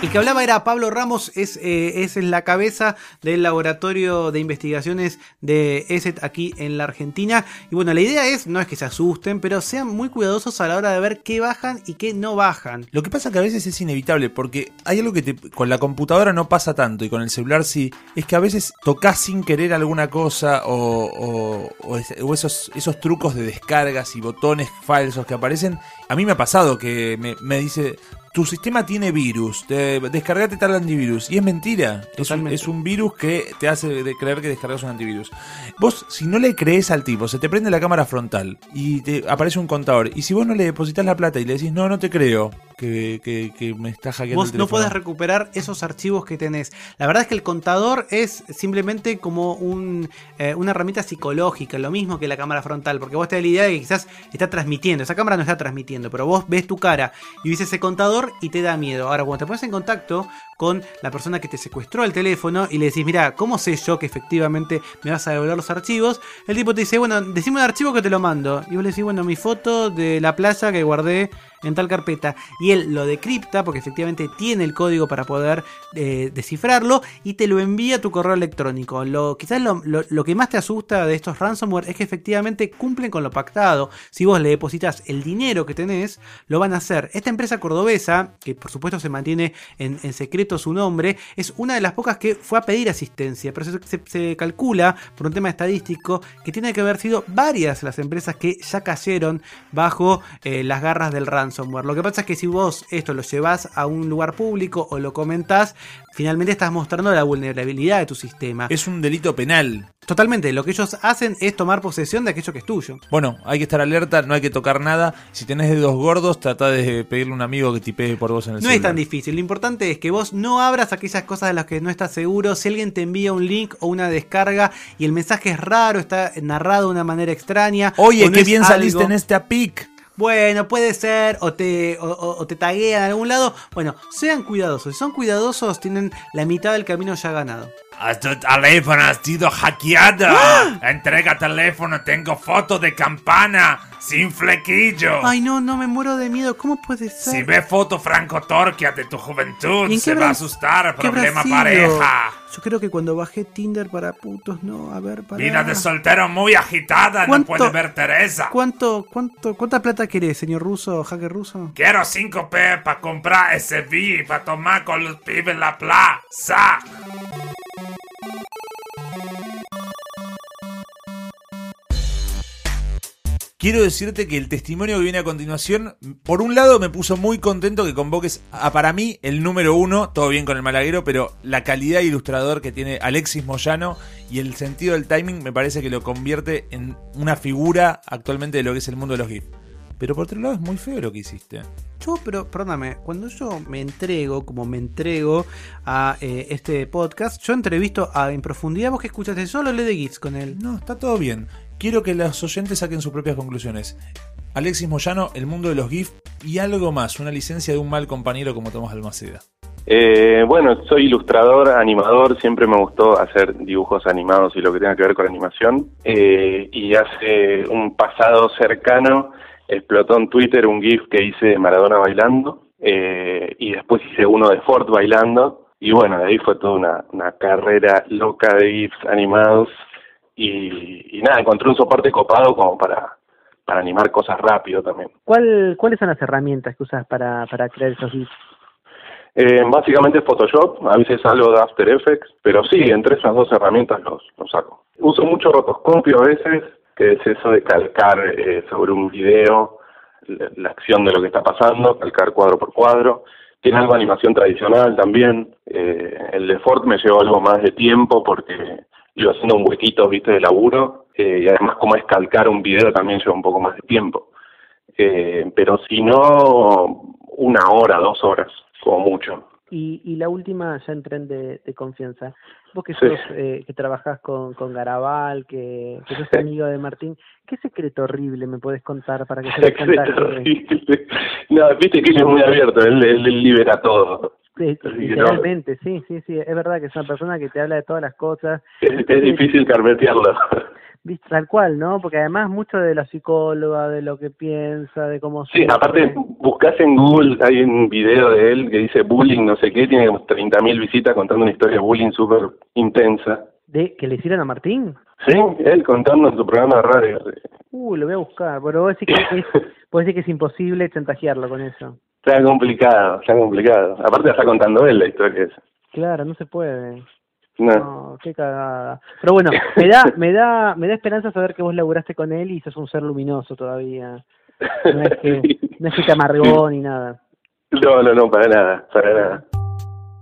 El 0.00 0.10
que 0.12 0.18
hablaba 0.18 0.44
era 0.44 0.62
Pablo 0.62 0.90
Ramos, 0.90 1.32
es, 1.34 1.56
eh, 1.60 2.04
es 2.04 2.14
la 2.16 2.42
cabeza 2.42 2.94
del 3.20 3.42
laboratorio 3.42 4.30
de 4.30 4.38
investigaciones 4.38 5.18
de 5.40 5.86
ESET 5.88 6.22
aquí 6.22 6.54
en 6.56 6.78
la 6.78 6.84
Argentina. 6.84 7.44
Y 7.68 7.74
bueno, 7.74 7.92
la 7.92 8.00
idea 8.00 8.28
es, 8.28 8.46
no 8.46 8.60
es 8.60 8.68
que 8.68 8.76
se 8.76 8.84
asusten, 8.84 9.40
pero 9.40 9.60
sean 9.60 9.88
muy 9.88 10.08
cuidadosos 10.08 10.60
a 10.60 10.68
la 10.68 10.76
hora 10.76 10.92
de 10.92 11.00
ver 11.00 11.22
qué 11.24 11.40
bajan 11.40 11.82
y 11.84 11.94
qué 11.94 12.14
no 12.14 12.36
bajan. 12.36 12.86
Lo 12.92 13.02
que 13.02 13.10
pasa 13.10 13.32
que 13.32 13.38
a 13.38 13.42
veces 13.42 13.66
es 13.66 13.80
inevitable, 13.80 14.30
porque 14.30 14.70
hay 14.84 15.00
algo 15.00 15.12
que 15.12 15.22
te- 15.22 15.50
con 15.50 15.68
la 15.68 15.78
computadora 15.78 16.32
no 16.32 16.48
pasa 16.48 16.74
tanto 16.74 17.04
y 17.04 17.08
con 17.10 17.20
el 17.20 17.30
celular 17.30 17.64
sí, 17.64 17.92
es 18.14 18.24
que 18.24 18.36
a 18.36 18.40
veces 18.40 18.72
tocas 18.84 19.18
sin 19.18 19.42
querer 19.42 19.74
alguna 19.74 20.08
cosa 20.10 20.62
o, 20.64 20.74
o- 21.06 21.70
o 21.80 21.98
o 22.22 22.34
esos, 22.34 22.70
esos 22.76 23.00
trucos 23.00 23.34
de 23.34 23.42
descargas 23.42 24.14
y 24.14 24.20
botones 24.20 24.68
falsos 24.84 25.26
que 25.26 25.34
aparecen. 25.34 25.76
A 26.08 26.14
mí 26.14 26.24
me 26.24 26.32
ha 26.32 26.36
pasado 26.36 26.78
que 26.78 27.16
me, 27.18 27.34
me 27.40 27.58
dice, 27.58 27.98
tu 28.32 28.44
sistema 28.44 28.86
tiene 28.86 29.12
virus, 29.12 29.66
te, 29.66 30.00
descargate 30.00 30.56
tal 30.56 30.74
antivirus. 30.74 31.30
Y 31.30 31.38
es 31.38 31.42
mentira, 31.42 32.02
es 32.16 32.30
un, 32.30 32.48
es 32.48 32.68
un 32.68 32.82
virus 32.82 33.14
que 33.14 33.52
te 33.58 33.68
hace 33.68 34.02
de 34.02 34.14
creer 34.14 34.40
que 34.40 34.48
descargas 34.48 34.82
un 34.82 34.90
antivirus. 34.90 35.30
Vos, 35.78 36.06
si 36.08 36.26
no 36.26 36.38
le 36.38 36.54
crees 36.54 36.90
al 36.90 37.04
tipo, 37.04 37.28
se 37.28 37.38
te 37.38 37.48
prende 37.48 37.70
la 37.70 37.80
cámara 37.80 38.04
frontal 38.04 38.58
y 38.74 39.00
te 39.02 39.24
aparece 39.28 39.58
un 39.58 39.66
contador. 39.66 40.10
Y 40.14 40.22
si 40.22 40.34
vos 40.34 40.46
no 40.46 40.54
le 40.54 40.64
depositas 40.64 41.04
la 41.04 41.16
plata 41.16 41.40
y 41.40 41.44
le 41.44 41.54
decís, 41.54 41.72
no, 41.72 41.88
no 41.88 41.98
te 41.98 42.10
creo 42.10 42.50
que, 42.78 43.20
que- 43.22 43.52
que 43.58 43.74
me 43.74 43.90
está 43.90 44.12
hackeando 44.12 44.40
Vos 44.40 44.52
el 44.52 44.58
no 44.58 44.66
podés 44.68 44.90
recuperar 44.92 45.50
esos 45.52 45.82
archivos 45.82 46.24
que 46.24 46.38
tenés. 46.38 46.70
La 46.96 47.06
verdad 47.08 47.22
es 47.22 47.28
que 47.28 47.34
el 47.34 47.42
contador 47.42 48.06
es 48.10 48.44
simplemente 48.48 49.18
como 49.18 49.54
un, 49.54 50.08
eh, 50.38 50.54
una 50.54 50.70
herramienta 50.70 51.02
psicológica, 51.02 51.76
lo 51.78 51.90
mismo 51.90 52.18
que 52.20 52.28
la 52.28 52.36
cámara 52.36 52.62
frontal, 52.62 53.00
porque 53.00 53.16
vos 53.16 53.26
te 53.28 53.36
da 53.36 53.42
la 53.42 53.48
idea 53.48 53.62
de 53.64 53.72
que 53.72 53.80
quizás 53.80 54.06
está 54.32 54.48
transmitiendo, 54.48 55.02
esa 55.02 55.16
cámara 55.16 55.36
no 55.36 55.42
está 55.42 55.56
transmitiendo, 55.56 56.08
pero 56.10 56.24
vos 56.26 56.44
ves 56.48 56.66
tu 56.68 56.76
cara 56.76 57.12
y 57.44 57.50
ves 57.50 57.60
ese 57.60 57.80
contador 57.80 58.32
y 58.40 58.48
te 58.50 58.62
da 58.62 58.76
miedo. 58.76 59.08
Ahora, 59.08 59.24
cuando 59.24 59.44
te 59.44 59.46
pones 59.48 59.62
en 59.64 59.70
contacto 59.72 60.28
con 60.56 60.82
la 61.02 61.10
persona 61.10 61.40
que 61.40 61.48
te 61.48 61.58
secuestró 61.58 62.04
el 62.04 62.12
teléfono 62.12 62.68
y 62.70 62.78
le 62.78 62.86
decís, 62.86 63.04
mira, 63.04 63.34
¿cómo 63.34 63.58
sé 63.58 63.76
yo 63.76 63.98
que 63.98 64.06
efectivamente 64.06 64.80
me 65.02 65.10
vas 65.10 65.26
a 65.26 65.32
devolver 65.32 65.56
los 65.56 65.70
archivos? 65.70 66.20
El 66.46 66.56
tipo 66.56 66.74
te 66.74 66.80
dice, 66.82 66.98
bueno, 66.98 67.20
decime 67.22 67.56
un 67.58 67.62
archivo 67.64 67.92
que 67.92 68.02
te 68.02 68.10
lo 68.10 68.18
mando. 68.20 68.64
Y 68.70 68.74
vos 68.74 68.82
le 68.84 68.90
decís, 68.90 69.04
bueno, 69.04 69.24
mi 69.24 69.36
foto 69.36 69.90
de 69.90 70.20
la 70.20 70.34
playa 70.36 70.70
que 70.72 70.82
guardé 70.82 71.30
en 71.62 71.74
tal 71.74 71.88
carpeta. 71.88 72.36
Y 72.60 72.70
él 72.72 72.94
lo 72.94 73.06
decripta 73.06 73.64
porque 73.64 73.78
efectivamente 73.80 74.28
tiene 74.36 74.64
el 74.64 74.74
código 74.74 75.08
para 75.08 75.24
poder 75.24 75.64
eh, 75.94 76.30
descifrarlo 76.34 77.02
y 77.24 77.34
te 77.34 77.46
lo 77.46 77.58
envía 77.60 77.96
a 77.96 78.00
tu 78.00 78.10
correo 78.10 78.34
electrónico. 78.34 79.04
Lo, 79.04 79.36
quizás 79.36 79.60
lo, 79.60 79.82
lo- 79.84 80.24
que 80.24 80.34
más 80.34 80.50
te 80.50 80.58
asusta 80.58 81.06
de 81.06 81.14
estos 81.14 81.38
ransomware 81.38 81.88
es 81.88 81.96
que 81.96 82.04
efectivamente 82.04 82.70
cumplen 82.70 83.10
con 83.10 83.22
lo 83.22 83.30
pactado. 83.30 83.90
Si 84.10 84.24
vos 84.24 84.40
le 84.40 84.50
depositas 84.50 85.02
el 85.06 85.22
dinero 85.22 85.64
que 85.64 85.74
tenés, 85.74 86.20
lo 86.48 86.58
van 86.58 86.74
a 86.74 86.78
hacer. 86.78 87.10
Esta 87.14 87.30
empresa 87.30 87.58
cordobesa, 87.58 88.34
que 88.40 88.54
por 88.54 88.70
supuesto 88.70 89.00
se 89.00 89.08
mantiene 89.08 89.54
en, 89.78 89.98
secreto 90.12 90.58
su 90.58 90.72
nombre, 90.72 91.16
es 91.36 91.54
una 91.56 91.74
de 91.74 91.80
las 91.80 91.92
pocas 91.92 92.18
que 92.18 92.34
fue 92.34 92.58
a 92.58 92.62
pedir 92.62 92.90
asistencia, 92.90 93.52
pero 93.54 93.64
se, 93.64 93.78
se- 93.86 94.02
se 94.06 94.36
calcula 94.36 94.96
por 95.16 95.26
un 95.26 95.32
tema 95.32 95.48
estadístico 95.48 96.20
que 96.44 96.52
tiene 96.52 96.72
que 96.72 96.80
haber 96.80 96.98
sido 96.98 97.24
varias 97.28 97.82
las 97.82 97.98
empresas 97.98 98.36
que 98.36 98.58
ya 98.60 98.82
cayeron 98.82 99.42
bajo 99.72 100.20
eh, 100.44 100.62
las 100.64 100.82
garras 100.82 101.12
del 101.12 101.26
ransomware. 101.26 101.47
Lo 101.50 101.94
que 101.94 102.02
pasa 102.02 102.22
es 102.22 102.26
que 102.26 102.36
si 102.36 102.46
vos 102.46 102.84
esto 102.90 103.14
lo 103.14 103.22
llevas 103.22 103.68
a 103.74 103.86
un 103.86 104.08
lugar 104.08 104.34
público 104.34 104.86
o 104.90 104.98
lo 104.98 105.12
comentás, 105.12 105.74
finalmente 106.14 106.52
estás 106.52 106.72
mostrando 106.72 107.12
la 107.12 107.22
vulnerabilidad 107.22 107.98
de 108.00 108.06
tu 108.06 108.14
sistema. 108.14 108.66
Es 108.70 108.86
un 108.86 109.00
delito 109.00 109.34
penal. 109.36 109.90
Totalmente, 110.06 110.52
lo 110.54 110.64
que 110.64 110.70
ellos 110.70 110.96
hacen 111.02 111.36
es 111.38 111.54
tomar 111.54 111.82
posesión 111.82 112.24
de 112.24 112.30
aquello 112.30 112.52
que 112.52 112.60
es 112.60 112.64
tuyo. 112.64 112.98
Bueno, 113.10 113.36
hay 113.44 113.58
que 113.58 113.64
estar 113.64 113.80
alerta, 113.80 114.22
no 114.22 114.32
hay 114.32 114.40
que 114.40 114.48
tocar 114.48 114.80
nada. 114.80 115.14
Si 115.32 115.44
tenés 115.44 115.68
dedos 115.70 115.94
gordos, 115.96 116.40
trata 116.40 116.70
de 116.70 117.04
pedirle 117.04 117.32
a 117.32 117.34
un 117.34 117.42
amigo 117.42 117.74
que 117.74 117.80
tipee 117.80 118.16
por 118.16 118.32
vos 118.32 118.46
en 118.46 118.54
el 118.56 118.62
No 118.62 118.70
es 118.70 118.80
tan 118.80 118.96
difícil, 118.96 119.34
lo 119.34 119.40
importante 119.40 119.90
es 119.90 119.98
que 119.98 120.10
vos 120.10 120.32
no 120.32 120.62
abras 120.62 120.94
aquellas 120.94 121.24
cosas 121.24 121.50
de 121.50 121.52
las 121.54 121.66
que 121.66 121.82
no 121.82 121.90
estás 121.90 122.12
seguro. 122.12 122.54
Si 122.54 122.68
alguien 122.68 122.92
te 122.92 123.02
envía 123.02 123.34
un 123.34 123.46
link 123.46 123.74
o 123.80 123.86
una 123.88 124.08
descarga 124.08 124.70
y 124.98 125.04
el 125.04 125.12
mensaje 125.12 125.50
es 125.50 125.60
raro, 125.60 125.98
está 125.98 126.32
narrado 126.40 126.86
de 126.86 126.92
una 126.92 127.04
manera 127.04 127.30
extraña. 127.32 127.92
Oye, 127.98 128.24
no 128.24 128.32
qué 128.32 128.44
bien 128.44 128.62
algo- 128.62 128.74
saliste 128.74 129.02
en 129.04 129.12
este 129.12 129.38
pic. 129.40 129.90
Bueno, 130.18 130.66
puede 130.66 130.94
ser, 130.94 131.38
o 131.42 131.52
te, 131.52 131.96
o, 132.00 132.44
te 132.44 132.56
taguean 132.56 133.04
en 133.04 133.10
algún 133.10 133.28
lado. 133.28 133.54
Bueno, 133.72 133.94
sean 134.10 134.42
cuidadosos. 134.42 134.92
Si 134.92 134.98
son 134.98 135.12
cuidadosos, 135.12 135.78
tienen 135.78 136.12
la 136.32 136.44
mitad 136.44 136.72
del 136.72 136.84
camino 136.84 137.14
ya 137.14 137.30
ganado. 137.30 137.70
"Ah, 138.00 138.14
tu 138.18 138.34
teléfono 138.34 139.00
ha 139.00 139.14
sido 139.14 139.48
hackeado. 139.48 140.26
Entrega 140.82 141.38
teléfono, 141.38 142.00
tengo 142.02 142.36
foto 142.36 142.80
de 142.80 142.96
campana 142.96 143.78
sin 144.00 144.32
flequillo. 144.32 145.24
Ay, 145.24 145.40
no, 145.40 145.60
no, 145.60 145.76
me 145.76 145.86
muero 145.86 146.16
de 146.16 146.28
miedo. 146.28 146.56
¿Cómo 146.56 146.82
puede 146.82 147.10
ser? 147.10 147.34
Si 147.34 147.42
ve 147.44 147.62
foto 147.62 148.00
Franco 148.00 148.40
Torquia 148.40 148.90
de 148.90 149.04
tu 149.04 149.18
juventud, 149.18 149.88
¿Y 149.88 149.94
en 149.94 150.00
se 150.00 150.14
va 150.16 150.26
a 150.26 150.30
asustar. 150.30 150.96
Problema 150.96 151.44
pareja. 151.44 152.32
Yo 152.54 152.62
creo 152.62 152.80
que 152.80 152.88
cuando 152.88 153.14
bajé 153.14 153.44
Tinder 153.44 153.88
para 153.90 154.12
putos, 154.14 154.62
no, 154.62 154.90
a 154.92 155.00
ver, 155.00 155.22
para. 155.22 155.38
Vida 155.42 155.62
de 155.64 155.74
soltero 155.74 156.28
muy 156.28 156.54
agitada, 156.54 157.22
no 157.22 157.28
¿Cuánto- 157.28 157.46
puede 157.46 157.70
ver 157.70 157.94
Teresa. 157.94 158.48
¿Cuánto, 158.50 159.06
cuánto, 159.10 159.54
cuánta 159.54 159.80
plata 159.82 160.06
querés, 160.06 160.38
señor 160.38 160.62
ruso, 160.62 161.04
hacker 161.04 161.30
ruso? 161.30 161.72
Quiero 161.74 162.04
5 162.04 162.48
P 162.48 162.78
para 162.78 163.00
comprar 163.00 163.54
ese 163.54 163.80
V, 163.82 164.24
para 164.26 164.44
tomar 164.44 164.82
con 164.84 165.04
los 165.04 165.16
pibes 165.20 165.54
en 165.54 165.60
la 165.60 165.76
plaza. 165.76 166.78
Quiero 173.68 173.82
decirte 173.82 174.26
que 174.26 174.38
el 174.38 174.48
testimonio 174.48 174.96
que 174.96 175.02
viene 175.02 175.18
a 175.18 175.24
continuación, 175.24 175.94
por 176.22 176.40
un 176.40 176.54
lado 176.54 176.78
me 176.78 176.88
puso 176.88 177.18
muy 177.18 177.36
contento 177.36 177.84
que 177.84 177.92
convoques 177.92 178.40
a 178.50 178.72
para 178.72 178.94
mí 178.94 179.18
el 179.20 179.42
número 179.42 179.74
uno, 179.76 180.08
todo 180.08 180.30
bien 180.30 180.46
con 180.46 180.56
el 180.56 180.62
malaguero, 180.62 181.04
pero 181.04 181.36
la 181.42 181.64
calidad 181.64 181.98
de 181.98 182.06
ilustrador 182.06 182.62
que 182.62 182.72
tiene 182.72 182.96
Alexis 183.02 183.44
Moyano 183.44 183.98
y 184.30 184.38
el 184.38 184.54
sentido 184.54 184.94
del 184.94 185.06
timing 185.06 185.42
me 185.42 185.52
parece 185.52 185.82
que 185.82 185.90
lo 185.90 186.02
convierte 186.02 186.66
en 186.70 186.96
una 187.12 187.36
figura 187.36 188.00
actualmente 188.06 188.56
de 188.56 188.64
lo 188.64 188.72
que 188.72 188.78
es 188.78 188.88
el 188.88 188.96
mundo 188.96 189.12
de 189.12 189.18
los 189.18 189.28
GIFs. 189.28 189.48
Pero 189.98 190.14
por 190.14 190.24
otro 190.24 190.40
lado 190.40 190.54
es 190.54 190.60
muy 190.60 190.78
feo 190.78 191.02
lo 191.02 191.12
que 191.12 191.18
hiciste. 191.18 191.60
Yo, 192.00 192.18
pero, 192.24 192.50
perdóname, 192.50 192.96
cuando 193.04 193.28
yo 193.28 193.60
me 193.68 193.82
entrego, 193.82 194.46
como 194.46 194.64
me 194.64 194.78
entrego 194.78 195.44
a 195.84 196.16
eh, 196.22 196.46
este 196.50 196.86
podcast, 196.86 197.42
yo 197.42 197.52
entrevisto 197.52 198.08
a, 198.14 198.32
en 198.32 198.40
profundidad, 198.40 198.92
vos 198.92 199.00
que 199.00 199.08
escuchaste, 199.08 199.46
solo 199.46 199.72
le 199.72 199.84
de 199.84 199.94
GIFs 199.94 200.20
con 200.20 200.36
él. 200.36 200.56
No, 200.58 200.78
está 200.78 200.96
todo 200.96 201.18
bien. 201.18 201.48
Quiero 201.78 202.02
que 202.02 202.12
los 202.12 202.42
oyentes 202.42 202.80
saquen 202.80 203.00
sus 203.00 203.12
propias 203.12 203.36
conclusiones. 203.36 203.96
Alexis 204.52 204.88
Moyano, 204.88 205.28
el 205.36 205.46
mundo 205.46 205.68
de 205.68 205.76
los 205.76 205.88
GIFs 205.88 206.12
y 206.44 206.58
algo 206.58 206.90
más, 206.90 207.20
una 207.20 207.30
licencia 207.30 207.72
de 207.72 207.78
un 207.78 207.88
mal 207.88 208.08
compañero 208.08 208.52
como 208.52 208.72
Tomás 208.72 208.92
Almaceda. 208.92 209.38
Eh, 209.86 210.44
bueno, 210.44 210.84
soy 210.88 211.06
ilustrador, 211.06 211.68
animador, 211.68 212.36
siempre 212.40 212.66
me 212.66 212.76
gustó 212.76 213.16
hacer 213.20 213.56
dibujos 213.58 214.04
animados 214.08 214.56
y 214.56 214.60
lo 214.60 214.72
que 214.72 214.80
tenga 214.80 214.96
que 214.96 215.04
ver 215.04 215.14
con 215.14 215.28
animación. 215.28 215.86
Eh, 216.02 216.68
y 216.72 216.96
hace 216.96 217.64
un 217.70 217.94
pasado 217.94 218.50
cercano 218.58 219.30
explotó 219.68 220.16
en 220.16 220.28
Twitter 220.28 220.66
un 220.66 220.82
GIF 220.82 221.02
que 221.08 221.22
hice 221.22 221.46
de 221.46 221.58
Maradona 221.60 221.98
bailando 221.98 222.64
eh, 222.80 223.54
y 223.60 223.70
después 223.70 224.02
hice 224.10 224.26
uno 224.26 224.48
de 224.48 224.60
Ford 224.62 224.90
bailando. 224.90 225.68
Y 225.78 225.92
bueno, 225.92 226.18
de 226.18 226.24
ahí 226.24 226.38
fue 226.38 226.56
toda 226.56 227.04
una 227.12 227.32
carrera 227.38 228.04
loca 228.08 228.56
de 228.56 228.68
GIFs 228.68 229.06
animados 229.08 229.68
y, 230.38 231.18
y 231.18 231.22
nada, 231.22 231.40
encontré 231.40 231.68
un 231.68 231.76
soporte 231.76 232.10
copado 232.10 232.54
como 232.54 232.78
para, 232.78 233.16
para 233.64 233.80
animar 233.80 234.10
cosas 234.10 234.38
rápido 234.40 234.82
también. 234.82 235.10
¿Cuál, 235.24 235.74
¿Cuáles 235.76 235.98
son 235.98 236.08
las 236.08 236.22
herramientas 236.22 236.76
que 236.76 236.84
usas 236.84 237.06
para, 237.06 237.46
para 237.46 237.68
crear 237.68 237.92
esos 237.92 238.10
GIFs? 238.12 238.30
Eh, 239.34 239.62
básicamente 239.70 240.22
Photoshop, 240.22 240.86
a 240.88 240.96
veces 240.96 241.24
algo 241.24 241.52
de 241.52 241.60
After 241.60 241.88
Effects, 241.88 242.34
pero 242.42 242.64
sí, 242.64 242.80
entre 242.80 243.16
esas 243.16 243.34
dos 243.34 243.50
herramientas 243.52 244.00
los, 244.02 244.22
los 244.36 244.50
saco. 244.50 244.84
Uso 244.98 245.22
mucho 245.24 245.50
rotoscopio 245.50 246.20
a 246.20 246.26
veces, 246.26 246.64
que 246.96 247.12
es 247.12 247.26
eso 247.26 247.50
de 247.50 247.62
calcar 247.62 248.18
eh, 248.36 248.64
sobre 248.70 248.92
un 248.92 249.10
video 249.10 249.78
la, 250.26 250.50
la 250.56 250.70
acción 250.70 251.04
de 251.04 251.12
lo 251.12 251.20
que 251.20 251.28
está 251.28 251.42
pasando, 251.42 251.98
calcar 251.98 252.32
cuadro 252.32 252.58
por 252.58 252.72
cuadro. 252.72 253.24
Tiene 253.60 253.78
algo 253.78 253.92
de 253.92 253.98
animación 253.98 254.34
tradicional 254.34 254.96
también. 254.96 255.54
Eh, 255.66 256.30
el 256.32 256.46
de 256.46 256.58
Ford 256.60 256.84
me 256.84 256.96
llevó 256.98 257.20
algo 257.20 257.40
más 257.40 257.60
de 257.62 257.72
tiempo 257.72 258.22
porque 258.22 258.54
iba 259.22 259.32
haciendo 259.32 259.56
un 259.56 259.64
huequito, 259.68 260.08
viste, 260.08 260.32
de 260.32 260.40
laburo. 260.40 261.06
eh, 261.14 261.40
y 261.44 261.48
además 261.48 261.76
como 261.76 261.96
es 261.96 262.04
calcar 262.04 262.48
un 262.48 262.62
video 262.62 262.92
también 262.92 263.18
lleva 263.18 263.32
un 263.34 263.42
poco 263.42 263.58
más 263.60 263.74
de 263.76 263.82
tiempo. 263.82 264.30
Eh, 264.96 265.50
pero 265.54 265.78
si 265.88 266.00
no, 266.02 267.14
una 267.36 267.70
hora, 267.70 267.98
dos 267.98 268.22
horas, 268.24 268.50
como 268.82 269.00
mucho. 269.00 269.48
Y, 269.70 270.00
y 270.04 270.16
la 270.16 270.28
última, 270.30 270.80
ya 270.86 270.92
en 270.92 271.02
tren 271.02 271.28
de, 271.28 271.60
de 271.64 271.74
confianza. 271.74 272.34
Vos 272.72 272.84
que 272.84 272.94
Sí. 272.94 273.00
sos, 273.06 273.18
eh, 273.32 273.64
que 273.66 273.72
trabajás 273.74 274.18
con, 274.20 274.54
con 274.54 274.72
Garabal, 274.72 275.44
que, 275.46 276.00
que 276.08 276.14
sos 276.16 276.28
amigo 276.34 276.64
de 276.66 276.78
Martín, 276.78 277.16
¿qué 277.46 277.56
secreto 277.58 278.04
horrible 278.04 278.46
me 278.46 278.58
podés 278.58 278.82
contar 278.82 279.26
para 279.26 279.42
que 279.42 279.50
se 279.60 280.10
lo. 280.12 280.30
No, 281.50 281.68
viste 281.76 282.02
que 282.02 282.10
él 282.12 282.16
es 282.18 282.24
muy 282.26 282.42
abierto, 282.42 282.80
él, 282.80 283.02
él- 283.04 283.26
él 283.26 283.42
libera 283.42 283.80
todo. 283.80 284.38
Así 284.64 284.76
que 284.78 284.88
no. 284.90 284.96
literalmente, 284.96 285.78
sí, 285.82 286.02
sí, 286.08 286.20
sí, 286.26 286.38
es 286.38 286.54
verdad 286.54 286.80
que 286.80 286.86
es 286.86 286.96
una 286.96 287.06
persona 287.06 287.38
que 287.38 287.48
te 287.48 287.60
habla 287.60 287.76
de 287.76 287.82
todas 287.82 288.02
las 288.02 288.14
cosas, 288.14 288.62
Es, 288.80 288.92
es 289.08 289.22
difícil 289.22 289.66
carpetearlo. 289.66 290.22
¿viste? 291.04 291.26
tal 291.30 291.46
cual, 291.46 291.78
¿no? 291.78 292.00
Porque 292.00 292.18
además 292.18 292.50
mucho 292.50 292.76
de 292.76 292.94
la 292.94 293.06
psicóloga, 293.06 293.88
de 293.88 294.02
lo 294.02 294.18
que 294.18 294.30
piensa, 294.30 295.06
de 295.08 295.20
cómo 295.20 295.46
Sí, 295.46 295.62
sufre. 295.62 295.74
aparte, 295.74 296.12
buscas 296.40 296.78
en 296.80 296.96
Google, 296.96 297.38
hay 297.40 297.62
un 297.62 297.88
video 297.88 298.30
de 298.30 298.52
él 298.52 298.70
que 298.70 298.78
dice 298.78 299.02
bullying, 299.02 299.44
no 299.46 299.56
sé 299.56 299.72
qué, 299.72 299.86
tiene 299.86 300.06
como 300.06 300.26
30.000 300.26 300.78
visitas 300.80 301.14
contando 301.14 301.44
una 301.44 301.52
historia 301.52 301.76
de 301.76 301.80
bullying 301.82 302.10
súper 302.12 302.40
intensa. 302.74 303.44
¿De 303.66 303.94
que 303.96 304.06
le 304.06 304.16
hicieron 304.16 304.40
a 304.40 304.44
Martín? 304.44 304.94
Sí, 305.26 305.34
él 305.64 305.82
contando 305.82 306.28
en 306.28 306.36
su 306.36 306.46
programa 306.46 306.76
de 306.76 306.82
radio. 306.82 307.18
Uy, 307.70 307.98
lo 307.98 308.06
voy 308.06 308.14
a 308.14 308.18
buscar, 308.18 308.60
pero 308.64 308.82
vos 308.82 308.96
decís 308.98 309.14
que 309.14 309.38
es, 309.38 309.44
vos 309.92 310.00
decís 310.00 310.14
que 310.14 310.20
es 310.20 310.28
imposible 310.28 310.88
chantajearlo 310.90 311.48
con 311.48 311.60
eso. 311.60 311.98
Está 312.28 312.42
complicado, 312.42 313.20
está 313.20 313.34
complicado. 313.34 313.96
Aparte 314.00 314.24
la 314.24 314.32
está 314.32 314.44
contando 314.44 314.86
él 314.86 314.98
la 314.98 315.08
historia 315.08 315.44
esa. 315.44 315.62
Claro, 315.92 316.26
no 316.26 316.34
se 316.34 316.44
puede. 316.44 317.02
No. 317.56 317.74
No, 317.74 318.18
qué 318.22 318.34
cagada. 318.34 319.00
Pero 319.20 319.32
bueno, 319.32 319.50
me 319.76 319.88
da, 319.88 320.04
me 320.16 320.32
da, 320.32 320.74
me 320.76 320.88
da 320.88 320.94
esperanza 320.94 321.32
saber 321.32 321.54
que 321.54 321.62
vos 321.62 321.74
laburaste 321.74 322.14
con 322.14 322.32
él 322.32 322.50
y 322.50 322.60
sos 322.60 322.76
un 322.76 322.86
ser 322.86 323.02
luminoso 323.02 323.56
todavía. 323.56 324.24
No 324.84 325.02
es 325.02 325.18
que, 325.20 325.58
no 325.78 325.88
es 325.88 325.94
que 325.94 326.02
te 326.02 326.12
amargó 326.12 326.68
ni 326.68 326.80
nada. 326.80 327.22
No, 327.70 328.02
no, 328.02 328.12
no, 328.12 328.30
para 328.30 328.48
nada, 328.48 328.86
para 328.92 329.14
nada. 329.14 329.44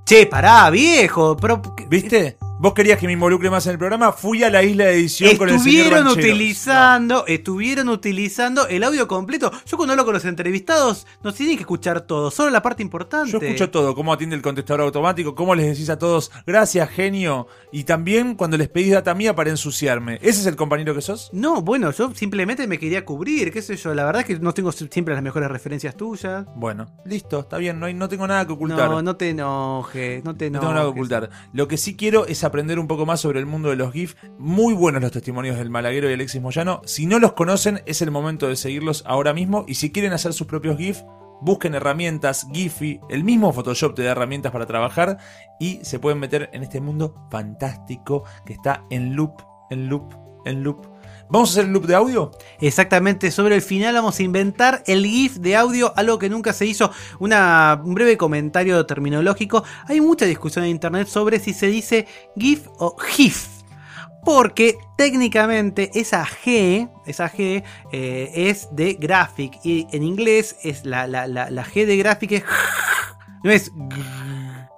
Che, 0.04 0.26
pará, 0.26 0.70
viejo. 0.70 1.36
Pero, 1.36 1.60
¿Viste? 1.88 2.36
Vos 2.58 2.72
querías 2.72 2.98
que 2.98 3.06
me 3.06 3.12
involucre 3.12 3.50
más 3.50 3.66
en 3.66 3.72
el 3.72 3.78
programa, 3.78 4.12
fui 4.12 4.42
a 4.42 4.48
la 4.48 4.62
isla 4.62 4.86
de 4.86 4.94
edición 4.94 5.36
con 5.36 5.50
el 5.50 5.56
Estuvieron 5.56 6.08
utilizando, 6.08 7.26
estuvieron 7.26 7.90
utilizando 7.90 8.66
el 8.68 8.82
audio 8.82 9.06
completo. 9.06 9.52
Yo 9.66 9.76
cuando 9.76 9.92
hablo 9.92 10.06
con 10.06 10.14
los 10.14 10.24
entrevistados, 10.24 11.06
no 11.22 11.34
tienen 11.34 11.56
que 11.56 11.64
escuchar 11.64 12.00
todo, 12.00 12.30
solo 12.30 12.48
la 12.48 12.62
parte 12.62 12.82
importante. 12.82 13.30
Yo 13.30 13.38
escucho 13.38 13.68
todo, 13.68 13.94
cómo 13.94 14.10
atiende 14.10 14.36
el 14.36 14.40
contestador 14.40 14.80
automático, 14.80 15.34
cómo 15.34 15.54
les 15.54 15.66
decís 15.66 15.90
a 15.90 15.98
todos, 15.98 16.32
gracias, 16.46 16.88
genio. 16.88 17.46
Y 17.72 17.84
también 17.84 18.34
cuando 18.34 18.56
les 18.56 18.70
pedís 18.70 18.92
data 18.92 19.14
mía 19.14 19.36
para 19.36 19.50
ensuciarme. 19.50 20.14
¿Ese 20.22 20.40
es 20.40 20.46
el 20.46 20.56
compañero 20.56 20.94
que 20.94 21.02
sos? 21.02 21.28
No, 21.34 21.60
bueno, 21.60 21.90
yo 21.90 22.14
simplemente 22.14 22.66
me 22.66 22.78
quería 22.78 23.04
cubrir, 23.04 23.52
qué 23.52 23.60
sé 23.60 23.76
yo. 23.76 23.92
La 23.92 24.06
verdad 24.06 24.22
es 24.22 24.28
que 24.28 24.38
no 24.38 24.54
tengo 24.54 24.72
siempre 24.72 25.12
las 25.12 25.22
mejores 25.22 25.50
referencias 25.50 25.94
tuyas. 25.94 26.46
Bueno, 26.56 26.86
listo, 27.04 27.40
está 27.40 27.58
bien, 27.58 27.78
no, 27.78 27.84
hay, 27.84 27.92
no 27.92 28.08
tengo 28.08 28.26
nada 28.26 28.46
que 28.46 28.54
ocultar. 28.54 28.88
No, 28.88 29.02
no 29.02 29.16
te 29.16 29.28
enojes, 29.28 30.24
no 30.24 30.34
te 30.34 30.48
No 30.48 30.58
enojes. 30.58 30.60
tengo 30.60 30.72
nada 30.72 30.86
que 30.86 30.90
ocultar. 30.90 31.30
Lo 31.52 31.68
que 31.68 31.76
sí 31.76 31.96
quiero 31.96 32.24
es 32.24 32.45
aprender 32.46 32.78
un 32.78 32.86
poco 32.86 33.06
más 33.06 33.20
sobre 33.20 33.40
el 33.40 33.46
mundo 33.46 33.70
de 33.70 33.76
los 33.76 33.92
GIF. 33.92 34.14
Muy 34.38 34.74
buenos 34.74 35.02
los 35.02 35.12
testimonios 35.12 35.58
del 35.58 35.70
Malaguero 35.70 36.08
y 36.10 36.14
Alexis 36.14 36.40
Moyano. 36.40 36.80
Si 36.84 37.06
no 37.06 37.18
los 37.18 37.32
conocen, 37.32 37.82
es 37.86 38.02
el 38.02 38.10
momento 38.10 38.48
de 38.48 38.56
seguirlos 38.56 39.04
ahora 39.06 39.34
mismo. 39.34 39.64
Y 39.68 39.74
si 39.74 39.92
quieren 39.92 40.12
hacer 40.12 40.32
sus 40.32 40.46
propios 40.46 40.78
GIF, 40.78 41.02
busquen 41.40 41.74
herramientas, 41.74 42.46
Giphy. 42.52 43.00
El 43.08 43.24
mismo 43.24 43.52
Photoshop 43.52 43.94
te 43.94 44.02
da 44.02 44.12
herramientas 44.12 44.52
para 44.52 44.66
trabajar. 44.66 45.18
Y 45.60 45.80
se 45.82 45.98
pueden 45.98 46.18
meter 46.18 46.50
en 46.52 46.62
este 46.62 46.80
mundo 46.80 47.26
fantástico 47.30 48.24
que 48.44 48.54
está 48.54 48.84
en 48.90 49.14
loop, 49.14 49.42
en 49.70 49.88
loop, 49.88 50.14
en 50.44 50.62
loop. 50.62 50.86
¿Vamos 51.28 51.50
a 51.50 51.52
hacer 51.52 51.64
el 51.66 51.72
loop 51.72 51.86
de 51.86 51.94
audio? 51.94 52.30
Exactamente, 52.60 53.30
sobre 53.30 53.56
el 53.56 53.62
final 53.62 53.94
vamos 53.94 54.18
a 54.18 54.22
inventar 54.22 54.82
el 54.86 55.04
GIF 55.04 55.36
de 55.36 55.56
audio, 55.56 55.92
algo 55.96 56.18
que 56.18 56.28
nunca 56.28 56.52
se 56.52 56.66
hizo. 56.66 56.90
Una, 57.18 57.80
un 57.84 57.94
breve 57.94 58.16
comentario 58.16 58.84
terminológico. 58.86 59.64
Hay 59.88 60.00
mucha 60.00 60.24
discusión 60.24 60.64
en 60.64 60.70
internet 60.70 61.08
sobre 61.08 61.40
si 61.40 61.52
se 61.52 61.66
dice 61.66 62.06
GIF 62.36 62.68
o 62.78 62.96
GIF. 62.96 63.48
Porque 64.24 64.76
técnicamente 64.96 65.90
esa 65.94 66.26
G, 66.26 66.90
esa 67.06 67.30
G 67.30 67.62
eh, 67.92 68.32
es 68.34 68.68
de 68.72 68.94
graphic 68.94 69.60
y 69.64 69.86
en 69.92 70.02
inglés 70.02 70.56
es 70.62 70.84
la, 70.84 71.06
la, 71.06 71.28
la, 71.28 71.48
la 71.50 71.64
G 71.64 71.86
de 71.86 71.96
graphic 71.96 72.32
es 72.32 72.44
no 73.44 73.50
es 73.52 73.70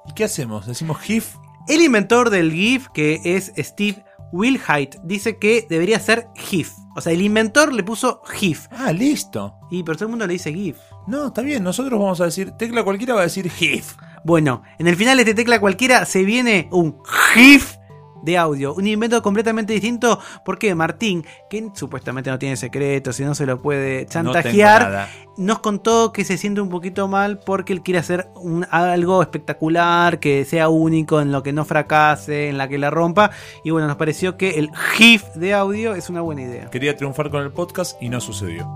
¿Y 0.07 0.13
qué 0.13 0.25
hacemos? 0.25 0.67
¿Decimos 0.67 0.99
GIF? 1.01 1.37
el 1.69 1.83
inventor 1.83 2.31
del 2.31 2.53
GIF, 2.53 2.89
que 2.89 3.21
es 3.23 3.53
Steve 3.59 4.03
Wilhite, 4.33 4.99
dice 5.03 5.39
que 5.39 5.67
debería 5.69 5.99
ser 6.01 6.29
GIF. 6.35 6.73
O 6.97 7.01
sea, 7.01 7.13
el 7.13 7.23
inventor 7.23 7.73
le 7.73 7.83
puso 7.83 8.23
GIF. 8.27 8.67
Ah, 8.71 8.93
listo. 8.93 9.55
Y 9.71 9.83
pero 9.83 9.97
todo 9.97 10.07
el 10.07 10.11
mundo 10.11 10.27
le 10.27 10.35
dice 10.35 10.53
GIF. 10.53 10.77
No, 11.07 11.29
está 11.29 11.43
bien. 11.43 11.63
Nosotros 11.63 11.99
vamos 11.99 12.21
a 12.21 12.27
decir, 12.27 12.51
tecla 12.53 12.83
cualquiera 12.83 13.15
va 13.15 13.21
a 13.21 13.25
decir 13.25 13.51
GIF. 13.51 13.95
Bueno, 14.25 14.63
en 14.79 14.89
el 14.89 14.97
final 14.97 15.17
de 15.17 15.23
este 15.23 15.35
tecla 15.35 15.61
cualquiera 15.61 16.05
se 16.05 16.25
viene 16.25 16.69
un 16.73 16.99
GIF 17.35 17.78
de 18.23 18.37
audio. 18.39 18.75
Un 18.75 18.87
invento 18.87 19.23
completamente 19.23 19.73
distinto 19.73 20.19
porque 20.45 20.75
Martín, 20.75 21.25
que 21.49 21.69
supuestamente 21.75 22.31
no 22.31 22.39
tiene 22.39 22.57
secretos 22.57 23.19
y 23.21 23.25
no 23.25 23.35
se 23.35 23.47
lo 23.47 23.61
puede 23.63 24.07
chantajear, 24.07 25.09
nos 25.37 25.61
contó 25.61 26.13
que 26.13 26.25
se 26.25 26.37
siente 26.37 26.61
un 26.61 26.69
poquito 26.69 27.07
mal 27.09 27.39
porque 27.39 27.73
él 27.73 27.83
quiere 27.83 28.01
hacer 28.01 28.29
un- 28.35 28.67
algo 28.71 29.23
espectacular, 29.23 30.19
que 30.19 30.45
sea 30.45 30.69
único, 30.69 31.21
en 31.21 31.31
lo 31.33 31.43
que 31.43 31.53
no 31.53 31.65
fracase, 31.65 32.49
en 32.49 32.59
la 32.59 32.69
que 32.69 32.79
la 32.79 32.91
rompa. 32.91 33.31
Y 33.65 33.71
bueno, 33.71 33.87
nos 33.87 33.97
pareció 33.97 34.37
que 34.37 34.59
el 34.59 34.71
GIF 34.97 35.23
de 35.35 35.55
audio 35.55 35.95
es 35.95 36.11
una 36.11 36.21
buena 36.21 36.43
idea. 36.43 36.71
Quería 36.71 36.97
triunfar 36.97 37.31
con 37.31 37.43
el 37.43 37.53
podcast 37.53 38.01
y 38.03 38.09
no 38.09 38.21
sucedió. 38.21 38.69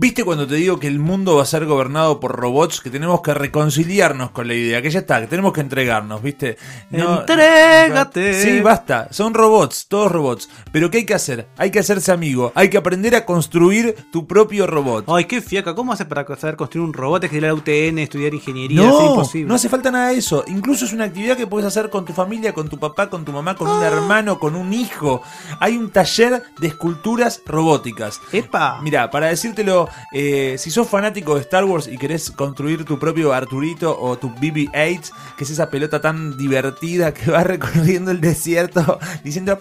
¿Viste 0.00 0.22
cuando 0.22 0.46
te 0.46 0.54
digo 0.54 0.78
que 0.78 0.86
el 0.86 1.00
mundo 1.00 1.34
va 1.34 1.42
a 1.42 1.44
ser 1.44 1.66
gobernado 1.66 2.20
por 2.20 2.36
robots? 2.36 2.80
Que 2.80 2.88
tenemos 2.88 3.20
que 3.20 3.34
reconciliarnos 3.34 4.30
con 4.30 4.46
la 4.46 4.54
idea, 4.54 4.80
que 4.80 4.90
ya 4.92 5.00
está, 5.00 5.20
que 5.20 5.26
tenemos 5.26 5.52
que 5.52 5.60
entregarnos, 5.60 6.22
¿viste? 6.22 6.56
Entrégate. 6.92 8.40
Sí, 8.40 8.60
basta, 8.60 9.08
son 9.10 9.34
robots, 9.34 9.88
todos 9.88 10.12
robots. 10.12 10.48
Pero 10.70 10.88
¿qué 10.88 10.98
hay 10.98 11.04
que 11.04 11.14
hacer? 11.14 11.48
Hay 11.56 11.72
que 11.72 11.80
hacerse 11.80 12.12
amigo, 12.12 12.52
hay 12.54 12.70
que 12.70 12.76
aprender 12.76 13.16
a 13.16 13.26
construir 13.26 13.96
tu 14.12 14.24
propio 14.28 14.68
robot. 14.68 15.06
Ay, 15.08 15.24
qué 15.24 15.40
fiaca. 15.40 15.74
¿Cómo 15.74 15.92
hace 15.92 16.04
para 16.04 16.24
saber 16.36 16.54
construir 16.54 16.86
un 16.86 16.94
robot? 16.94 17.24
Es 17.24 17.30
que 17.30 17.40
la 17.40 17.52
UTN, 17.52 17.98
estudiar 17.98 18.32
ingeniería, 18.34 18.82
es 18.82 18.86
No, 18.86 19.06
imposible. 19.10 19.48
no 19.48 19.56
hace 19.56 19.68
falta 19.68 19.90
nada 19.90 20.10
de 20.10 20.18
eso. 20.18 20.44
Incluso 20.46 20.84
es 20.84 20.92
una 20.92 21.06
actividad 21.06 21.36
que 21.36 21.48
puedes 21.48 21.66
hacer 21.66 21.90
con 21.90 22.04
tu 22.04 22.12
familia, 22.12 22.52
con 22.54 22.68
tu 22.68 22.78
papá, 22.78 23.10
con 23.10 23.24
tu 23.24 23.32
mamá, 23.32 23.56
con 23.56 23.68
un 23.68 23.82
hermano, 23.82 24.38
con 24.38 24.54
un 24.54 24.72
hijo. 24.72 25.22
Hay 25.58 25.76
un 25.76 25.90
taller 25.90 26.44
de 26.60 26.68
esculturas 26.68 27.42
robóticas. 27.46 28.20
¡Epa! 28.30 28.78
Mira, 28.80 29.10
para 29.10 29.26
decírtelo, 29.26 29.87
eh, 30.12 30.56
si 30.58 30.70
sos 30.70 30.88
fanático 30.88 31.34
de 31.34 31.42
Star 31.42 31.64
Wars 31.64 31.88
y 31.88 31.98
querés 31.98 32.30
construir 32.30 32.84
tu 32.84 32.98
propio 32.98 33.32
Arturito 33.32 33.98
o 33.98 34.18
tu 34.18 34.30
BB-8, 34.30 35.10
que 35.36 35.44
es 35.44 35.50
esa 35.50 35.70
pelota 35.70 36.00
tan 36.00 36.36
divertida 36.36 37.12
que 37.14 37.30
va 37.30 37.44
recorriendo 37.44 38.10
el 38.10 38.20
desierto 38.20 38.98
diciendo... 39.24 39.58